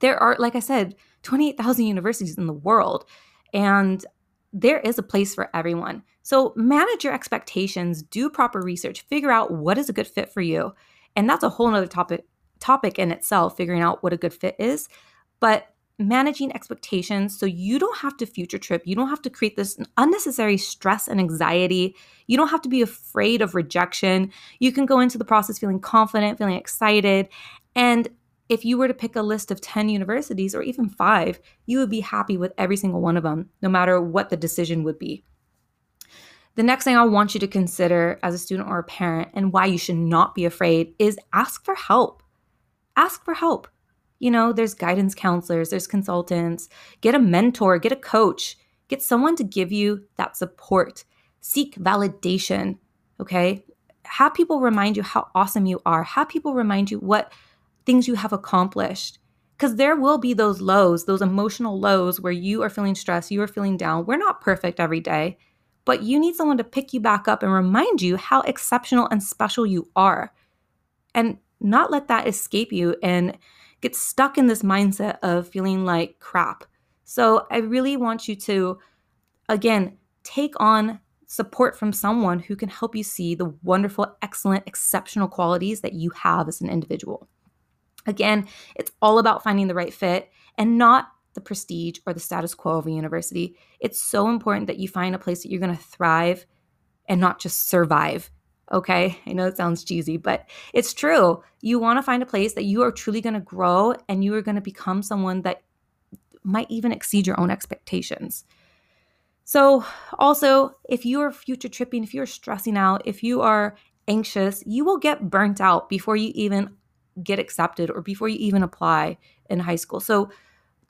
there 0.00 0.16
are, 0.18 0.36
like 0.38 0.56
I 0.56 0.60
said, 0.60 0.94
28,000 1.22 1.84
universities 1.84 2.38
in 2.38 2.46
the 2.46 2.52
world. 2.52 3.04
And 3.52 4.04
there 4.52 4.80
is 4.80 4.98
a 4.98 5.02
place 5.02 5.34
for 5.34 5.50
everyone. 5.54 6.02
So 6.22 6.52
manage 6.56 7.04
your 7.04 7.12
expectations, 7.12 8.02
do 8.02 8.30
proper 8.30 8.60
research, 8.60 9.02
figure 9.02 9.30
out 9.30 9.50
what 9.50 9.78
is 9.78 9.88
a 9.88 9.92
good 9.92 10.06
fit 10.06 10.32
for 10.32 10.40
you. 10.40 10.74
And 11.16 11.28
that's 11.28 11.42
a 11.42 11.48
whole 11.48 11.70
nother 11.70 11.86
topic 11.86 12.24
topic 12.62 12.98
in 12.98 13.10
itself, 13.10 13.56
figuring 13.56 13.82
out 13.82 14.02
what 14.02 14.12
a 14.12 14.16
good 14.16 14.32
fit 14.32 14.56
is. 14.58 14.88
But 15.40 15.68
managing 15.98 16.54
expectations 16.54 17.38
so 17.38 17.46
you 17.46 17.78
don't 17.78 17.98
have 17.98 18.16
to 18.16 18.26
future 18.26 18.58
trip. 18.58 18.82
You 18.84 18.94
don't 18.94 19.08
have 19.08 19.22
to 19.22 19.30
create 19.30 19.56
this 19.56 19.78
unnecessary 19.96 20.56
stress 20.56 21.08
and 21.08 21.20
anxiety. 21.20 21.94
You 22.26 22.36
don't 22.36 22.48
have 22.48 22.62
to 22.62 22.68
be 22.68 22.82
afraid 22.82 23.42
of 23.42 23.54
rejection. 23.54 24.32
You 24.58 24.72
can 24.72 24.86
go 24.86 25.00
into 25.00 25.18
the 25.18 25.24
process 25.24 25.58
feeling 25.58 25.80
confident, 25.80 26.38
feeling 26.38 26.56
excited. 26.56 27.28
And 27.74 28.08
if 28.48 28.64
you 28.64 28.76
were 28.76 28.88
to 28.88 28.94
pick 28.94 29.16
a 29.16 29.22
list 29.22 29.50
of 29.50 29.60
10 29.60 29.88
universities 29.88 30.54
or 30.54 30.62
even 30.62 30.88
five, 30.88 31.40
you 31.66 31.78
would 31.78 31.90
be 31.90 32.00
happy 32.00 32.36
with 32.36 32.52
every 32.58 32.76
single 32.76 33.00
one 33.00 33.16
of 33.16 33.22
them, 33.22 33.50
no 33.62 33.68
matter 33.68 34.00
what 34.00 34.30
the 34.30 34.36
decision 34.36 34.84
would 34.84 34.98
be. 34.98 35.24
The 36.54 36.62
next 36.62 36.84
thing 36.84 36.96
I 36.96 37.04
want 37.04 37.32
you 37.32 37.40
to 37.40 37.48
consider 37.48 38.18
as 38.22 38.34
a 38.34 38.38
student 38.38 38.68
or 38.68 38.78
a 38.78 38.84
parent 38.84 39.30
and 39.32 39.52
why 39.52 39.66
you 39.66 39.78
should 39.78 39.96
not 39.96 40.34
be 40.34 40.44
afraid 40.44 40.94
is 40.98 41.18
ask 41.32 41.64
for 41.64 41.74
help. 41.74 42.21
Ask 42.96 43.24
for 43.24 43.34
help 43.34 43.68
you 44.22 44.30
know, 44.30 44.52
there's 44.52 44.72
guidance 44.72 45.16
counselors, 45.16 45.70
there's 45.70 45.88
consultants. 45.88 46.68
Get 47.00 47.16
a 47.16 47.18
mentor, 47.18 47.76
get 47.80 47.90
a 47.90 47.96
coach, 47.96 48.56
get 48.86 49.02
someone 49.02 49.34
to 49.34 49.42
give 49.42 49.72
you 49.72 50.04
that 50.16 50.36
support. 50.36 51.04
Seek 51.40 51.74
validation, 51.74 52.78
okay? 53.18 53.64
Have 54.04 54.32
people 54.32 54.60
remind 54.60 54.96
you 54.96 55.02
how 55.02 55.26
awesome 55.34 55.66
you 55.66 55.82
are. 55.84 56.04
Have 56.04 56.28
people 56.28 56.54
remind 56.54 56.88
you 56.88 57.00
what 57.00 57.32
things 57.84 58.06
you 58.06 58.14
have 58.14 58.32
accomplished. 58.32 59.18
Because 59.58 59.74
there 59.74 59.96
will 59.96 60.18
be 60.18 60.34
those 60.34 60.60
lows, 60.60 61.04
those 61.04 61.20
emotional 61.20 61.80
lows 61.80 62.20
where 62.20 62.32
you 62.32 62.62
are 62.62 62.70
feeling 62.70 62.94
stressed, 62.94 63.32
you 63.32 63.42
are 63.42 63.48
feeling 63.48 63.76
down. 63.76 64.06
We're 64.06 64.18
not 64.18 64.40
perfect 64.40 64.78
every 64.78 65.00
day, 65.00 65.36
but 65.84 66.04
you 66.04 66.20
need 66.20 66.36
someone 66.36 66.58
to 66.58 66.64
pick 66.64 66.92
you 66.92 67.00
back 67.00 67.26
up 67.26 67.42
and 67.42 67.52
remind 67.52 68.00
you 68.00 68.16
how 68.16 68.42
exceptional 68.42 69.08
and 69.10 69.20
special 69.20 69.66
you 69.66 69.88
are. 69.96 70.32
And 71.12 71.38
not 71.62 71.90
let 71.90 72.08
that 72.08 72.26
escape 72.26 72.72
you 72.72 72.96
and 73.02 73.38
get 73.80 73.96
stuck 73.96 74.38
in 74.38 74.46
this 74.46 74.62
mindset 74.62 75.18
of 75.22 75.48
feeling 75.48 75.84
like 75.84 76.18
crap. 76.18 76.64
So 77.04 77.46
I 77.50 77.58
really 77.58 77.96
want 77.96 78.28
you 78.28 78.36
to, 78.36 78.78
again, 79.48 79.98
take 80.22 80.54
on 80.58 81.00
support 81.26 81.76
from 81.78 81.92
someone 81.92 82.38
who 82.38 82.54
can 82.54 82.68
help 82.68 82.94
you 82.94 83.02
see 83.02 83.34
the 83.34 83.54
wonderful, 83.62 84.16
excellent, 84.22 84.64
exceptional 84.66 85.28
qualities 85.28 85.80
that 85.80 85.94
you 85.94 86.10
have 86.10 86.48
as 86.48 86.60
an 86.60 86.68
individual. 86.68 87.28
Again, 88.06 88.46
it's 88.76 88.92
all 89.00 89.18
about 89.18 89.42
finding 89.42 89.68
the 89.68 89.74
right 89.74 89.94
fit 89.94 90.30
and 90.58 90.76
not 90.76 91.08
the 91.34 91.40
prestige 91.40 91.98
or 92.06 92.12
the 92.12 92.20
status 92.20 92.54
quo 92.54 92.78
of 92.78 92.86
a 92.86 92.90
university. 92.90 93.56
It's 93.80 94.00
so 94.00 94.28
important 94.28 94.66
that 94.66 94.78
you 94.78 94.88
find 94.88 95.14
a 95.14 95.18
place 95.18 95.42
that 95.42 95.50
you're 95.50 95.60
going 95.60 95.76
to 95.76 95.82
thrive 95.82 96.44
and 97.08 97.20
not 97.20 97.40
just 97.40 97.68
survive 97.68 98.30
Okay. 98.70 99.18
I 99.26 99.32
know 99.32 99.46
it 99.46 99.56
sounds 99.56 99.84
cheesy, 99.84 100.16
but 100.16 100.48
it's 100.72 100.94
true. 100.94 101.42
You 101.60 101.78
want 101.78 101.98
to 101.98 102.02
find 102.02 102.22
a 102.22 102.26
place 102.26 102.54
that 102.54 102.64
you 102.64 102.82
are 102.82 102.92
truly 102.92 103.20
going 103.20 103.34
to 103.34 103.40
grow 103.40 103.94
and 104.08 104.22
you 104.22 104.34
are 104.34 104.42
going 104.42 104.54
to 104.54 104.60
become 104.60 105.02
someone 105.02 105.42
that 105.42 105.62
might 106.44 106.70
even 106.70 106.92
exceed 106.92 107.26
your 107.26 107.38
own 107.38 107.50
expectations. 107.50 108.44
So, 109.44 109.84
also, 110.18 110.76
if 110.88 111.04
you 111.04 111.20
are 111.20 111.32
future 111.32 111.68
tripping, 111.68 112.04
if 112.04 112.14
you're 112.14 112.26
stressing 112.26 112.76
out, 112.76 113.02
if 113.04 113.22
you 113.22 113.42
are 113.42 113.76
anxious, 114.08 114.62
you 114.66 114.84
will 114.84 114.98
get 114.98 115.30
burnt 115.30 115.60
out 115.60 115.88
before 115.88 116.16
you 116.16 116.30
even 116.34 116.76
get 117.22 117.38
accepted 117.38 117.90
or 117.90 118.00
before 118.02 118.28
you 118.28 118.38
even 118.38 118.62
apply 118.62 119.18
in 119.50 119.58
high 119.58 119.76
school. 119.76 120.00
So, 120.00 120.30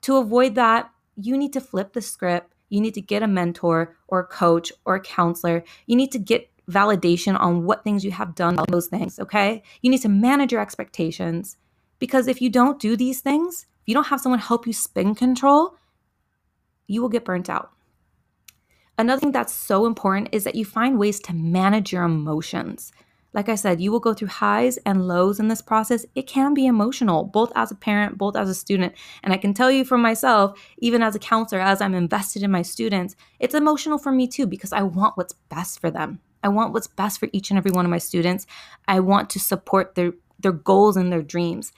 to 0.01 0.17
avoid 0.17 0.55
that, 0.55 0.91
you 1.15 1.37
need 1.37 1.53
to 1.53 1.61
flip 1.61 1.93
the 1.93 2.01
script. 2.01 2.53
You 2.69 2.81
need 2.81 2.93
to 2.93 3.01
get 3.01 3.23
a 3.23 3.27
mentor 3.27 3.95
or 4.07 4.19
a 4.19 4.27
coach 4.27 4.71
or 4.85 4.95
a 4.95 5.01
counselor. 5.01 5.63
You 5.85 5.95
need 5.95 6.11
to 6.11 6.19
get 6.19 6.49
validation 6.69 7.39
on 7.39 7.65
what 7.65 7.83
things 7.83 8.05
you 8.05 8.11
have 8.11 8.35
done, 8.35 8.57
those 8.69 8.87
things, 8.87 9.19
okay? 9.19 9.63
You 9.81 9.89
need 9.89 10.01
to 10.01 10.09
manage 10.09 10.51
your 10.51 10.61
expectations 10.61 11.57
because 11.99 12.27
if 12.27 12.41
you 12.41 12.49
don't 12.49 12.79
do 12.79 12.95
these 12.95 13.21
things, 13.21 13.65
if 13.81 13.87
you 13.87 13.93
don't 13.93 14.07
have 14.07 14.21
someone 14.21 14.39
help 14.39 14.65
you 14.65 14.73
spin 14.73 15.15
control, 15.15 15.75
you 16.87 17.01
will 17.01 17.09
get 17.09 17.25
burnt 17.25 17.49
out. 17.49 17.71
Another 18.97 19.19
thing 19.19 19.31
that's 19.31 19.53
so 19.53 19.85
important 19.85 20.29
is 20.31 20.43
that 20.43 20.55
you 20.55 20.65
find 20.65 20.99
ways 20.99 21.19
to 21.21 21.33
manage 21.33 21.91
your 21.91 22.03
emotions. 22.03 22.91
Like 23.33 23.49
I 23.49 23.55
said, 23.55 23.81
you 23.81 23.91
will 23.91 23.99
go 23.99 24.13
through 24.13 24.27
highs 24.27 24.77
and 24.85 25.07
lows 25.07 25.39
in 25.39 25.47
this 25.47 25.61
process. 25.61 26.05
It 26.13 26.27
can 26.27 26.53
be 26.53 26.67
emotional, 26.67 27.23
both 27.23 27.51
as 27.55 27.71
a 27.71 27.75
parent, 27.75 28.17
both 28.17 28.35
as 28.35 28.47
a 28.47 28.53
student. 28.53 28.93
And 29.23 29.33
I 29.33 29.37
can 29.37 29.55
tell 29.55 29.71
you 29.71 29.83
for 29.83 29.97
myself, 29.97 30.59
even 30.77 31.01
as 31.01 31.15
a 31.15 31.19
counselor, 31.19 31.59
as 31.59 31.81
I'm 31.81 31.95
invested 31.95 32.43
in 32.43 32.51
my 32.51 32.61
students, 32.61 33.15
it's 33.39 33.55
emotional 33.55 33.97
for 33.97 34.11
me 34.11 34.27
too 34.27 34.45
because 34.45 34.71
I 34.71 34.83
want 34.83 35.17
what's 35.17 35.33
best 35.49 35.81
for 35.81 35.89
them. 35.89 36.19
I 36.43 36.49
want 36.49 36.73
what's 36.73 36.87
best 36.87 37.19
for 37.19 37.29
each 37.33 37.49
and 37.49 37.57
every 37.57 37.71
one 37.71 37.85
of 37.85 37.91
my 37.91 37.97
students. 37.97 38.45
I 38.87 38.99
want 38.99 39.29
to 39.31 39.39
support 39.39 39.95
their 39.95 40.13
their 40.39 40.51
goals 40.51 40.97
and 40.97 41.11
their 41.11 41.21
dreams. 41.21 41.71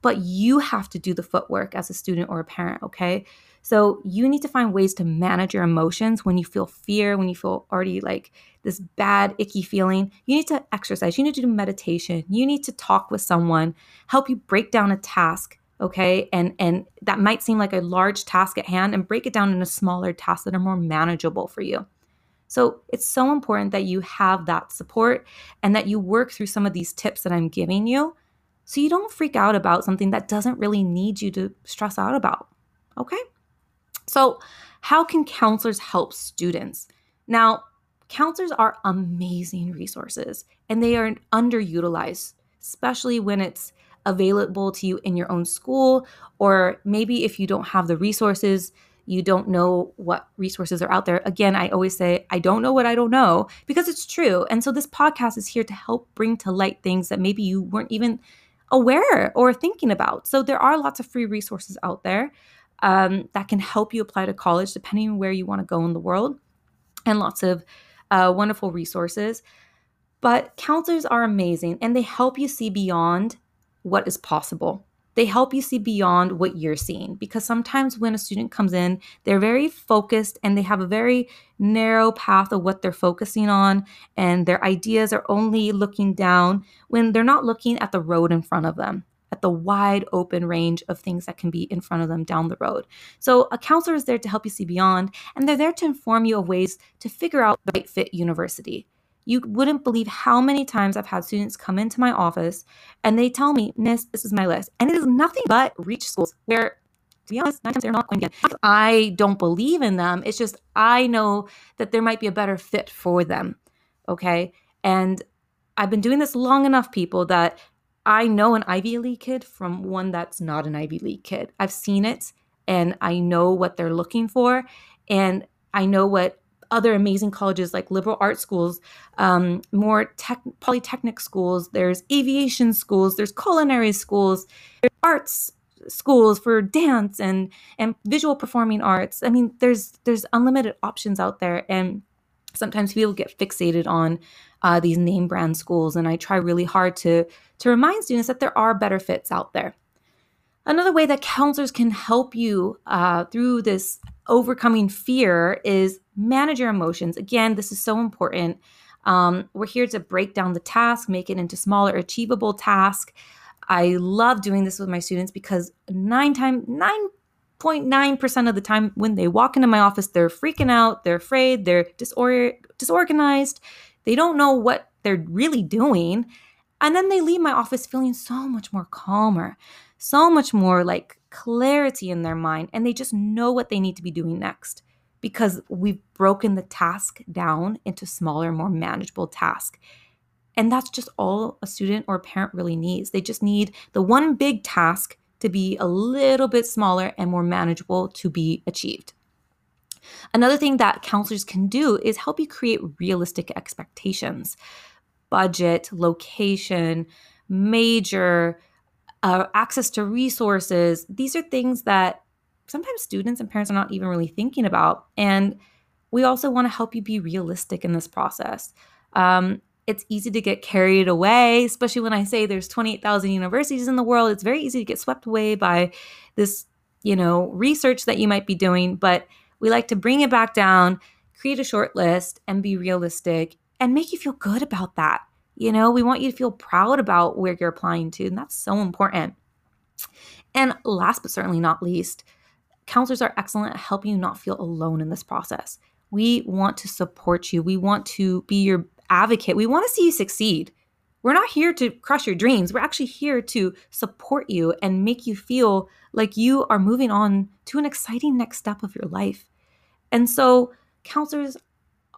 But 0.00 0.18
you 0.18 0.60
have 0.60 0.88
to 0.90 0.98
do 0.98 1.12
the 1.12 1.22
footwork 1.22 1.74
as 1.74 1.90
a 1.90 1.94
student 1.94 2.30
or 2.30 2.38
a 2.38 2.44
parent, 2.44 2.82
okay? 2.84 3.24
So 3.62 4.00
you 4.04 4.28
need 4.28 4.42
to 4.42 4.48
find 4.48 4.72
ways 4.72 4.94
to 4.94 5.04
manage 5.04 5.54
your 5.54 5.64
emotions 5.64 6.24
when 6.24 6.38
you 6.38 6.44
feel 6.44 6.66
fear, 6.66 7.16
when 7.16 7.28
you 7.28 7.34
feel 7.34 7.66
already 7.72 8.00
like 8.00 8.30
this 8.62 8.78
bad, 8.78 9.34
icky 9.38 9.62
feeling. 9.62 10.12
You 10.26 10.36
need 10.36 10.46
to 10.48 10.64
exercise, 10.72 11.18
you 11.18 11.24
need 11.24 11.34
to 11.34 11.40
do 11.40 11.48
meditation, 11.48 12.24
you 12.28 12.46
need 12.46 12.62
to 12.64 12.72
talk 12.72 13.10
with 13.10 13.20
someone, 13.20 13.74
help 14.06 14.28
you 14.30 14.36
break 14.36 14.70
down 14.70 14.92
a 14.92 14.96
task, 14.96 15.58
okay? 15.80 16.28
And 16.32 16.54
and 16.58 16.86
that 17.02 17.18
might 17.18 17.42
seem 17.42 17.58
like 17.58 17.72
a 17.72 17.80
large 17.80 18.24
task 18.24 18.56
at 18.56 18.66
hand 18.66 18.94
and 18.94 19.06
break 19.06 19.26
it 19.26 19.32
down 19.32 19.52
into 19.52 19.66
smaller 19.66 20.12
tasks 20.12 20.44
that 20.44 20.54
are 20.54 20.60
more 20.60 20.76
manageable 20.76 21.48
for 21.48 21.60
you. 21.60 21.86
So 22.48 22.80
it's 22.88 23.06
so 23.06 23.30
important 23.30 23.72
that 23.72 23.84
you 23.84 24.00
have 24.00 24.46
that 24.46 24.72
support 24.72 25.26
and 25.62 25.76
that 25.76 25.86
you 25.86 26.00
work 26.00 26.32
through 26.32 26.46
some 26.46 26.66
of 26.66 26.72
these 26.72 26.92
tips 26.92 27.22
that 27.22 27.32
I'm 27.32 27.48
giving 27.48 27.86
you 27.86 28.16
so 28.68 28.82
you 28.82 28.90
don't 28.90 29.10
freak 29.10 29.34
out 29.34 29.54
about 29.54 29.82
something 29.82 30.10
that 30.10 30.28
doesn't 30.28 30.58
really 30.58 30.84
need 30.84 31.22
you 31.22 31.30
to 31.30 31.54
stress 31.64 31.96
out 31.96 32.14
about. 32.14 32.48
Okay? 32.98 33.16
So, 34.06 34.40
how 34.82 35.04
can 35.04 35.24
counselors 35.24 35.78
help 35.78 36.12
students? 36.12 36.86
Now, 37.26 37.64
counselors 38.08 38.52
are 38.52 38.76
amazing 38.84 39.72
resources 39.72 40.44
and 40.68 40.82
they 40.82 40.96
are 40.96 41.14
underutilized, 41.32 42.34
especially 42.60 43.20
when 43.20 43.40
it's 43.40 43.72
available 44.04 44.70
to 44.72 44.86
you 44.86 45.00
in 45.02 45.16
your 45.16 45.32
own 45.32 45.46
school, 45.46 46.06
or 46.38 46.78
maybe 46.84 47.24
if 47.24 47.40
you 47.40 47.46
don't 47.46 47.68
have 47.68 47.86
the 47.86 47.96
resources 47.96 48.72
you 49.08 49.22
don't 49.22 49.48
know 49.48 49.92
what 49.96 50.28
resources 50.36 50.82
are 50.82 50.90
out 50.92 51.06
there. 51.06 51.22
Again, 51.24 51.56
I 51.56 51.68
always 51.68 51.96
say, 51.96 52.26
I 52.30 52.38
don't 52.38 52.62
know 52.62 52.72
what 52.72 52.86
I 52.86 52.94
don't 52.94 53.10
know 53.10 53.48
because 53.66 53.88
it's 53.88 54.04
true. 54.04 54.44
And 54.50 54.62
so 54.62 54.70
this 54.70 54.86
podcast 54.86 55.38
is 55.38 55.46
here 55.46 55.64
to 55.64 55.72
help 55.72 56.08
bring 56.14 56.36
to 56.38 56.52
light 56.52 56.82
things 56.82 57.08
that 57.08 57.18
maybe 57.18 57.42
you 57.42 57.62
weren't 57.62 57.90
even 57.90 58.20
aware 58.70 59.32
or 59.34 59.54
thinking 59.54 59.90
about. 59.90 60.28
So 60.28 60.42
there 60.42 60.58
are 60.58 60.78
lots 60.78 61.00
of 61.00 61.06
free 61.06 61.24
resources 61.24 61.78
out 61.82 62.04
there 62.04 62.32
um, 62.82 63.28
that 63.32 63.48
can 63.48 63.60
help 63.60 63.94
you 63.94 64.02
apply 64.02 64.26
to 64.26 64.34
college 64.34 64.72
depending 64.72 65.10
on 65.10 65.18
where 65.18 65.32
you 65.32 65.46
want 65.46 65.60
to 65.60 65.66
go 65.66 65.84
in 65.84 65.94
the 65.94 66.00
world, 66.00 66.38
and 67.06 67.18
lots 67.18 67.42
of 67.42 67.64
uh, 68.10 68.32
wonderful 68.34 68.72
resources. 68.72 69.42
But 70.20 70.56
counselors 70.56 71.06
are 71.06 71.22
amazing 71.22 71.78
and 71.80 71.94
they 71.94 72.02
help 72.02 72.38
you 72.38 72.48
see 72.48 72.70
beyond 72.70 73.36
what 73.82 74.06
is 74.06 74.16
possible 74.16 74.84
they 75.18 75.24
help 75.24 75.52
you 75.52 75.60
see 75.60 75.80
beyond 75.80 76.38
what 76.38 76.56
you're 76.56 76.76
seeing 76.76 77.16
because 77.16 77.44
sometimes 77.44 77.98
when 77.98 78.14
a 78.14 78.18
student 78.18 78.52
comes 78.52 78.72
in, 78.72 79.00
they're 79.24 79.40
very 79.40 79.66
focused 79.68 80.38
and 80.44 80.56
they 80.56 80.62
have 80.62 80.80
a 80.80 80.86
very 80.86 81.28
narrow 81.58 82.12
path 82.12 82.52
of 82.52 82.62
what 82.62 82.82
they're 82.82 82.92
focusing 82.92 83.48
on, 83.48 83.84
and 84.16 84.46
their 84.46 84.64
ideas 84.64 85.12
are 85.12 85.24
only 85.28 85.72
looking 85.72 86.14
down 86.14 86.64
when 86.86 87.10
they're 87.10 87.24
not 87.24 87.44
looking 87.44 87.76
at 87.80 87.90
the 87.90 88.00
road 88.00 88.30
in 88.30 88.42
front 88.42 88.64
of 88.64 88.76
them 88.76 89.04
at 89.32 89.42
the 89.42 89.50
wide 89.50 90.04
open 90.12 90.46
range 90.46 90.84
of 90.88 91.00
things 91.00 91.26
that 91.26 91.36
can 91.36 91.50
be 91.50 91.64
in 91.64 91.80
front 91.80 92.04
of 92.04 92.08
them 92.08 92.22
down 92.22 92.46
the 92.46 92.56
road. 92.60 92.86
So, 93.18 93.48
a 93.50 93.58
counselor 93.58 93.96
is 93.96 94.04
there 94.04 94.18
to 94.18 94.28
help 94.28 94.46
you 94.46 94.52
see 94.52 94.64
beyond, 94.64 95.12
and 95.34 95.48
they're 95.48 95.56
there 95.56 95.72
to 95.72 95.84
inform 95.84 96.26
you 96.26 96.38
of 96.38 96.46
ways 96.46 96.78
to 97.00 97.08
figure 97.08 97.42
out 97.42 97.58
the 97.64 97.72
right 97.74 97.90
fit 97.90 98.14
university. 98.14 98.86
You 99.28 99.42
wouldn't 99.44 99.84
believe 99.84 100.06
how 100.06 100.40
many 100.40 100.64
times 100.64 100.96
I've 100.96 101.06
had 101.06 101.22
students 101.22 101.54
come 101.54 101.78
into 101.78 102.00
my 102.00 102.12
office 102.12 102.64
and 103.04 103.18
they 103.18 103.28
tell 103.28 103.52
me, 103.52 103.74
Miss, 103.76 104.06
this 104.06 104.24
is 104.24 104.32
my 104.32 104.46
list. 104.46 104.70
And 104.80 104.90
it 104.90 104.96
is 104.96 105.06
nothing 105.06 105.42
but 105.46 105.74
reach 105.76 106.08
schools 106.08 106.34
where 106.46 106.78
to 107.26 107.34
be 107.34 107.38
honest, 107.38 107.62
nine 107.62 107.74
times 107.74 107.82
they're 107.82 107.92
not 107.92 108.08
going 108.08 108.20
to 108.20 108.28
get. 108.30 108.52
I 108.62 109.12
don't 109.16 109.38
believe 109.38 109.82
in 109.82 109.96
them. 109.96 110.22
It's 110.24 110.38
just 110.38 110.56
I 110.74 111.06
know 111.06 111.46
that 111.76 111.92
there 111.92 112.00
might 112.00 112.20
be 112.20 112.26
a 112.26 112.32
better 112.32 112.56
fit 112.56 112.88
for 112.88 113.22
them. 113.22 113.56
Okay. 114.08 114.50
And 114.82 115.22
I've 115.76 115.90
been 115.90 116.00
doing 116.00 116.20
this 116.20 116.34
long 116.34 116.64
enough, 116.64 116.90
people, 116.90 117.26
that 117.26 117.58
I 118.06 118.28
know 118.28 118.54
an 118.54 118.64
Ivy 118.66 118.96
League 118.96 119.20
kid 119.20 119.44
from 119.44 119.82
one 119.82 120.10
that's 120.10 120.40
not 120.40 120.66
an 120.66 120.74
Ivy 120.74 121.00
League 121.00 121.22
kid. 121.22 121.52
I've 121.60 121.70
seen 121.70 122.06
it 122.06 122.32
and 122.66 122.96
I 123.02 123.18
know 123.18 123.52
what 123.52 123.76
they're 123.76 123.92
looking 123.92 124.26
for. 124.26 124.64
And 125.10 125.46
I 125.74 125.84
know 125.84 126.06
what 126.06 126.40
other 126.70 126.94
amazing 126.94 127.30
colleges 127.30 127.72
like 127.72 127.90
liberal 127.90 128.16
arts 128.20 128.40
schools, 128.40 128.80
um, 129.18 129.62
more 129.72 130.06
tech, 130.16 130.40
polytechnic 130.60 131.20
schools. 131.20 131.70
There's 131.70 132.02
aviation 132.12 132.72
schools. 132.72 133.16
There's 133.16 133.32
culinary 133.32 133.92
schools. 133.92 134.46
There's 134.82 134.92
arts 135.02 135.52
schools 135.88 136.38
for 136.38 136.60
dance 136.60 137.20
and 137.20 137.50
and 137.78 137.94
visual 138.04 138.36
performing 138.36 138.80
arts. 138.82 139.22
I 139.22 139.30
mean, 139.30 139.54
there's 139.60 139.92
there's 140.04 140.26
unlimited 140.32 140.74
options 140.82 141.20
out 141.20 141.40
there, 141.40 141.64
and 141.70 142.02
sometimes 142.54 142.92
people 142.92 143.12
get 143.12 143.36
fixated 143.38 143.86
on 143.86 144.18
uh, 144.62 144.80
these 144.80 144.98
name 144.98 145.28
brand 145.28 145.56
schools. 145.56 145.96
And 145.96 146.08
I 146.08 146.16
try 146.16 146.36
really 146.36 146.64
hard 146.64 146.96
to 146.96 147.24
to 147.58 147.70
remind 147.70 148.04
students 148.04 148.28
that 148.28 148.40
there 148.40 148.56
are 148.56 148.74
better 148.74 148.98
fits 148.98 149.32
out 149.32 149.52
there. 149.52 149.74
Another 150.66 150.92
way 150.92 151.06
that 151.06 151.22
counselors 151.22 151.70
can 151.70 151.90
help 151.90 152.34
you 152.34 152.78
uh, 152.86 153.24
through 153.24 153.62
this 153.62 154.00
overcoming 154.28 154.88
fear 154.88 155.60
is 155.64 156.00
manage 156.16 156.60
your 156.60 156.70
emotions. 156.70 157.16
Again, 157.16 157.54
this 157.54 157.72
is 157.72 157.80
so 157.80 158.00
important. 158.00 158.58
Um, 159.04 159.48
we're 159.54 159.66
here 159.66 159.86
to 159.86 160.00
break 160.00 160.34
down 160.34 160.52
the 160.52 160.60
task, 160.60 161.08
make 161.08 161.30
it 161.30 161.38
into 161.38 161.56
smaller, 161.56 161.96
achievable 161.96 162.54
tasks. 162.54 163.12
I 163.68 163.96
love 163.96 164.42
doing 164.42 164.64
this 164.64 164.78
with 164.78 164.88
my 164.88 164.98
students 164.98 165.30
because 165.30 165.72
nine 165.88 166.34
time 166.34 166.64
nine 166.66 167.08
0.9% 167.58 168.48
of 168.48 168.54
the 168.54 168.60
time 168.60 168.92
when 168.94 169.16
they 169.16 169.26
walk 169.26 169.56
into 169.56 169.66
my 169.66 169.80
office, 169.80 170.06
they're 170.08 170.28
freaking 170.28 170.70
out, 170.70 171.04
they're 171.04 171.16
afraid, 171.16 171.64
they're 171.64 171.86
disor- 171.96 172.54
disorganized, 172.78 173.60
they 174.04 174.14
don't 174.14 174.36
know 174.36 174.52
what 174.52 174.90
they're 175.02 175.24
really 175.28 175.62
doing. 175.62 176.26
And 176.80 176.94
then 176.94 177.08
they 177.08 177.20
leave 177.20 177.40
my 177.40 177.52
office 177.52 177.86
feeling 177.86 178.14
so 178.14 178.46
much 178.46 178.72
more 178.72 178.86
calmer, 178.90 179.56
so 179.96 180.30
much 180.30 180.54
more 180.54 180.84
like 180.84 181.17
clarity 181.30 182.10
in 182.10 182.22
their 182.22 182.34
mind, 182.34 182.70
and 182.72 182.86
they 182.86 182.92
just 182.92 183.12
know 183.12 183.52
what 183.52 183.68
they 183.68 183.80
need 183.80 183.96
to 183.96 184.02
be 184.02 184.10
doing 184.10 184.38
next 184.38 184.82
because 185.20 185.60
we've 185.68 186.00
broken 186.14 186.54
the 186.54 186.62
task 186.62 187.20
down 187.30 187.78
into 187.84 188.06
smaller, 188.06 188.52
more 188.52 188.70
manageable 188.70 189.26
tasks. 189.26 189.78
And 190.56 190.70
that's 190.70 190.90
just 190.90 191.08
all 191.16 191.58
a 191.62 191.66
student 191.66 192.04
or 192.08 192.16
a 192.16 192.20
parent 192.20 192.54
really 192.54 192.76
needs. 192.76 193.10
They 193.10 193.20
just 193.20 193.42
need 193.42 193.74
the 193.92 194.02
one 194.02 194.34
big 194.34 194.62
task 194.64 195.16
to 195.40 195.48
be 195.48 195.76
a 195.76 195.86
little 195.86 196.48
bit 196.48 196.66
smaller 196.66 197.12
and 197.16 197.30
more 197.30 197.42
manageable 197.42 198.08
to 198.08 198.30
be 198.30 198.62
achieved. 198.66 199.12
Another 200.32 200.56
thing 200.56 200.76
that 200.76 201.02
counselors 201.02 201.44
can 201.44 201.66
do 201.66 201.98
is 202.02 202.16
help 202.16 202.40
you 202.40 202.46
create 202.46 202.80
realistic 202.98 203.52
expectations 203.56 204.56
budget, 205.30 205.90
location, 205.92 207.06
major, 207.50 208.58
uh, 209.22 209.46
access 209.54 209.90
to 209.90 210.04
resources. 210.04 211.06
These 211.08 211.34
are 211.36 211.42
things 211.42 211.82
that 211.82 212.22
sometimes 212.66 213.02
students 213.02 213.40
and 213.40 213.50
parents 213.50 213.70
are 213.70 213.74
not 213.74 213.92
even 213.92 214.08
really 214.08 214.28
thinking 214.28 214.64
about. 214.64 215.06
And 215.16 215.58
we 216.10 216.24
also 216.24 216.50
want 216.50 216.66
to 216.66 216.74
help 216.74 216.94
you 216.94 217.02
be 217.02 217.20
realistic 217.20 217.84
in 217.84 217.92
this 217.92 218.06
process. 218.06 218.72
Um, 219.14 219.62
it's 219.86 220.04
easy 220.08 220.30
to 220.30 220.40
get 220.40 220.60
carried 220.60 221.08
away, 221.08 221.64
especially 221.64 222.02
when 222.02 222.12
I 222.12 222.24
say 222.24 222.44
there's 222.44 222.68
28,000 222.68 223.30
universities 223.30 223.88
in 223.88 223.96
the 223.96 224.02
world. 224.02 224.30
It's 224.30 224.42
very 224.42 224.60
easy 224.60 224.80
to 224.80 224.84
get 224.84 224.98
swept 224.98 225.24
away 225.24 225.54
by 225.54 225.92
this, 226.36 226.66
you 227.02 227.16
know, 227.16 227.48
research 227.48 228.04
that 228.04 228.18
you 228.18 228.28
might 228.28 228.46
be 228.46 228.54
doing, 228.54 228.96
but 228.96 229.26
we 229.60 229.70
like 229.70 229.88
to 229.88 229.96
bring 229.96 230.20
it 230.20 230.30
back 230.30 230.52
down, 230.52 231.00
create 231.40 231.58
a 231.58 231.64
short 231.64 231.96
list 231.96 232.40
and 232.46 232.62
be 232.62 232.76
realistic 232.76 233.56
and 233.80 233.94
make 233.94 234.12
you 234.12 234.18
feel 234.18 234.34
good 234.34 234.62
about 234.62 234.96
that. 234.96 235.22
You 235.58 235.72
know, 235.72 235.90
we 235.90 236.04
want 236.04 236.20
you 236.20 236.30
to 236.30 236.36
feel 236.36 236.52
proud 236.52 237.00
about 237.00 237.36
where 237.36 237.56
you're 237.58 237.68
applying 237.68 238.12
to, 238.12 238.26
and 238.26 238.38
that's 238.38 238.54
so 238.54 238.78
important. 238.78 239.34
And 240.54 240.72
last 240.84 241.22
but 241.22 241.32
certainly 241.32 241.58
not 241.58 241.82
least, 241.82 242.22
counselors 242.86 243.20
are 243.20 243.34
excellent 243.36 243.74
at 243.74 243.80
helping 243.80 244.12
you 244.12 244.18
not 244.18 244.38
feel 244.38 244.56
alone 244.60 245.00
in 245.00 245.10
this 245.10 245.24
process. 245.24 245.80
We 246.12 246.42
want 246.46 246.76
to 246.78 246.88
support 246.88 247.52
you. 247.52 247.64
We 247.64 247.76
want 247.76 248.06
to 248.06 248.42
be 248.42 248.62
your 248.62 248.86
advocate. 249.10 249.56
We 249.56 249.66
want 249.66 249.84
to 249.84 249.92
see 249.92 250.04
you 250.04 250.12
succeed. 250.12 250.70
We're 251.24 251.32
not 251.32 251.50
here 251.50 251.72
to 251.74 251.90
crush 251.90 252.24
your 252.24 252.36
dreams. 252.36 252.72
We're 252.72 252.78
actually 252.78 253.06
here 253.06 253.42
to 253.42 253.74
support 253.90 254.48
you 254.48 254.76
and 254.80 255.04
make 255.04 255.26
you 255.26 255.34
feel 255.34 255.88
like 256.12 256.36
you 256.36 256.66
are 256.70 256.78
moving 256.78 257.10
on 257.10 257.48
to 257.64 257.80
an 257.80 257.84
exciting 257.84 258.38
next 258.38 258.58
step 258.58 258.84
of 258.84 258.94
your 258.94 259.10
life. 259.10 259.44
And 260.12 260.30
so, 260.30 260.72
counselors 261.02 261.56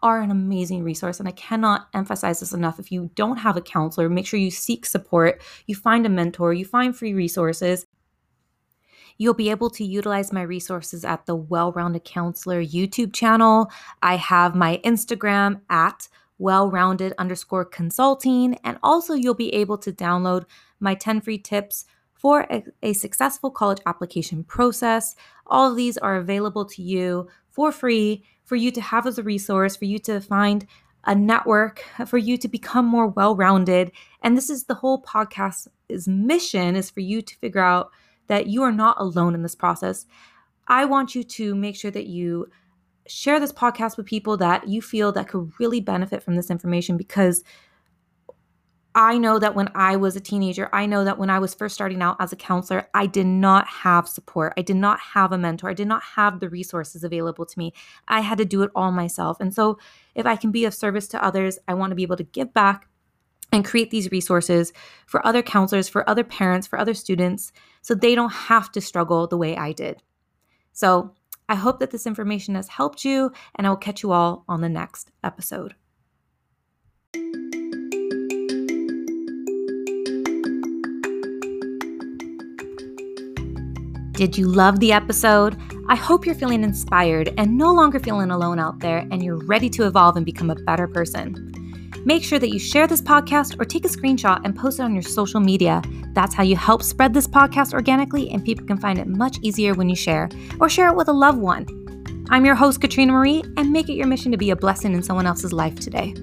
are 0.02 0.20
an 0.20 0.30
amazing 0.30 0.82
resource. 0.82 1.18
And 1.18 1.28
I 1.28 1.32
cannot 1.32 1.88
emphasize 1.94 2.40
this 2.40 2.52
enough. 2.52 2.78
If 2.78 2.90
you 2.90 3.10
don't 3.14 3.38
have 3.38 3.56
a 3.56 3.62
counselor, 3.62 4.08
make 4.08 4.26
sure 4.26 4.40
you 4.40 4.50
seek 4.50 4.86
support, 4.86 5.42
you 5.66 5.74
find 5.74 6.06
a 6.06 6.08
mentor, 6.08 6.52
you 6.52 6.64
find 6.64 6.96
free 6.96 7.14
resources. 7.14 7.86
You'll 9.18 9.34
be 9.34 9.50
able 9.50 9.68
to 9.70 9.84
utilize 9.84 10.32
my 10.32 10.42
resources 10.42 11.04
at 11.04 11.26
the 11.26 11.36
Well 11.36 11.72
Rounded 11.72 12.04
Counselor 12.04 12.64
YouTube 12.64 13.12
channel. 13.12 13.70
I 14.02 14.16
have 14.16 14.54
my 14.54 14.80
Instagram 14.84 15.60
at 15.68 16.08
well 16.40 16.70
rounded 16.70 17.12
underscore 17.18 17.66
consulting. 17.66 18.56
And 18.64 18.78
also, 18.82 19.14
you'll 19.14 19.34
be 19.34 19.54
able 19.54 19.78
to 19.78 19.92
download 19.92 20.46
my 20.80 20.94
10 20.94 21.20
free 21.20 21.38
tips 21.38 21.84
for 22.14 22.46
a, 22.50 22.64
a, 22.82 22.92
successful 22.92 23.50
college 23.50 23.80
application 23.86 24.44
process. 24.44 25.14
All 25.46 25.70
of 25.70 25.76
these 25.76 25.96
are 25.98 26.16
available 26.16 26.64
to 26.66 26.82
you 26.82 27.28
for 27.60 27.72
free 27.72 28.24
for 28.46 28.56
you 28.56 28.70
to 28.70 28.80
have 28.80 29.06
as 29.06 29.18
a 29.18 29.22
resource, 29.22 29.76
for 29.76 29.84
you 29.84 29.98
to 29.98 30.18
find 30.18 30.66
a 31.04 31.14
network, 31.14 31.84
for 32.06 32.16
you 32.16 32.38
to 32.38 32.48
become 32.48 32.86
more 32.86 33.06
well 33.06 33.36
rounded. 33.36 33.92
And 34.22 34.34
this 34.34 34.48
is 34.48 34.64
the 34.64 34.76
whole 34.76 35.02
podcast's 35.02 36.08
mission 36.08 36.74
is 36.74 36.88
for 36.88 37.00
you 37.00 37.20
to 37.20 37.36
figure 37.36 37.60
out 37.60 37.90
that 38.28 38.46
you 38.46 38.62
are 38.62 38.72
not 38.72 38.96
alone 38.98 39.34
in 39.34 39.42
this 39.42 39.54
process. 39.54 40.06
I 40.68 40.86
want 40.86 41.14
you 41.14 41.22
to 41.22 41.54
make 41.54 41.76
sure 41.76 41.90
that 41.90 42.06
you 42.06 42.48
share 43.06 43.38
this 43.38 43.52
podcast 43.52 43.98
with 43.98 44.06
people 44.06 44.38
that 44.38 44.66
you 44.66 44.80
feel 44.80 45.12
that 45.12 45.28
could 45.28 45.52
really 45.60 45.82
benefit 45.82 46.22
from 46.22 46.36
this 46.36 46.50
information 46.50 46.96
because 46.96 47.44
I 48.94 49.18
know 49.18 49.38
that 49.38 49.54
when 49.54 49.68
I 49.74 49.96
was 49.96 50.16
a 50.16 50.20
teenager, 50.20 50.68
I 50.72 50.86
know 50.86 51.04
that 51.04 51.18
when 51.18 51.30
I 51.30 51.38
was 51.38 51.54
first 51.54 51.74
starting 51.74 52.02
out 52.02 52.16
as 52.18 52.32
a 52.32 52.36
counselor, 52.36 52.88
I 52.92 53.06
did 53.06 53.26
not 53.26 53.68
have 53.68 54.08
support. 54.08 54.52
I 54.56 54.62
did 54.62 54.76
not 54.76 54.98
have 54.98 55.30
a 55.30 55.38
mentor. 55.38 55.70
I 55.70 55.74
did 55.74 55.86
not 55.86 56.02
have 56.02 56.40
the 56.40 56.48
resources 56.48 57.04
available 57.04 57.46
to 57.46 57.58
me. 57.58 57.72
I 58.08 58.20
had 58.20 58.38
to 58.38 58.44
do 58.44 58.62
it 58.62 58.70
all 58.74 58.90
myself. 58.90 59.38
And 59.40 59.54
so, 59.54 59.78
if 60.16 60.26
I 60.26 60.34
can 60.34 60.50
be 60.50 60.64
of 60.64 60.74
service 60.74 61.06
to 61.08 61.24
others, 61.24 61.58
I 61.68 61.74
want 61.74 61.92
to 61.92 61.94
be 61.94 62.02
able 62.02 62.16
to 62.16 62.24
give 62.24 62.52
back 62.52 62.88
and 63.52 63.64
create 63.64 63.90
these 63.90 64.10
resources 64.10 64.72
for 65.06 65.24
other 65.24 65.42
counselors, 65.42 65.88
for 65.88 66.08
other 66.08 66.24
parents, 66.24 66.66
for 66.66 66.78
other 66.78 66.94
students, 66.94 67.52
so 67.82 67.94
they 67.94 68.16
don't 68.16 68.32
have 68.32 68.72
to 68.72 68.80
struggle 68.80 69.26
the 69.28 69.38
way 69.38 69.56
I 69.56 69.72
did. 69.72 70.02
So, 70.72 71.14
I 71.48 71.54
hope 71.54 71.78
that 71.78 71.90
this 71.92 72.06
information 72.06 72.56
has 72.56 72.68
helped 72.68 73.04
you, 73.04 73.32
and 73.54 73.66
I 73.66 73.70
will 73.70 73.76
catch 73.76 74.02
you 74.02 74.10
all 74.10 74.44
on 74.48 74.60
the 74.60 74.68
next 74.68 75.12
episode. 75.22 75.74
Did 84.20 84.36
you 84.36 84.48
love 84.48 84.80
the 84.80 84.92
episode? 84.92 85.56
I 85.88 85.96
hope 85.96 86.26
you're 86.26 86.34
feeling 86.34 86.62
inspired 86.62 87.32
and 87.38 87.56
no 87.56 87.72
longer 87.72 87.98
feeling 87.98 88.30
alone 88.30 88.58
out 88.58 88.80
there, 88.80 88.98
and 89.10 89.24
you're 89.24 89.42
ready 89.46 89.70
to 89.70 89.86
evolve 89.86 90.14
and 90.18 90.26
become 90.26 90.50
a 90.50 90.56
better 90.56 90.86
person. 90.86 91.54
Make 92.04 92.22
sure 92.22 92.38
that 92.38 92.50
you 92.50 92.58
share 92.58 92.86
this 92.86 93.00
podcast 93.00 93.58
or 93.58 93.64
take 93.64 93.86
a 93.86 93.88
screenshot 93.88 94.42
and 94.44 94.54
post 94.54 94.78
it 94.78 94.82
on 94.82 94.92
your 94.92 95.00
social 95.00 95.40
media. 95.40 95.80
That's 96.12 96.34
how 96.34 96.42
you 96.42 96.54
help 96.54 96.82
spread 96.82 97.14
this 97.14 97.26
podcast 97.26 97.72
organically, 97.72 98.28
and 98.28 98.44
people 98.44 98.66
can 98.66 98.76
find 98.76 98.98
it 98.98 99.06
much 99.06 99.38
easier 99.40 99.72
when 99.72 99.88
you 99.88 99.96
share 99.96 100.28
or 100.60 100.68
share 100.68 100.88
it 100.88 100.96
with 100.96 101.08
a 101.08 101.14
loved 101.14 101.38
one. 101.38 101.64
I'm 102.28 102.44
your 102.44 102.56
host, 102.56 102.82
Katrina 102.82 103.12
Marie, 103.12 103.42
and 103.56 103.72
make 103.72 103.88
it 103.88 103.94
your 103.94 104.06
mission 104.06 104.32
to 104.32 104.36
be 104.36 104.50
a 104.50 104.56
blessing 104.56 104.92
in 104.92 105.02
someone 105.02 105.26
else's 105.26 105.54
life 105.54 105.76
today. 105.76 106.14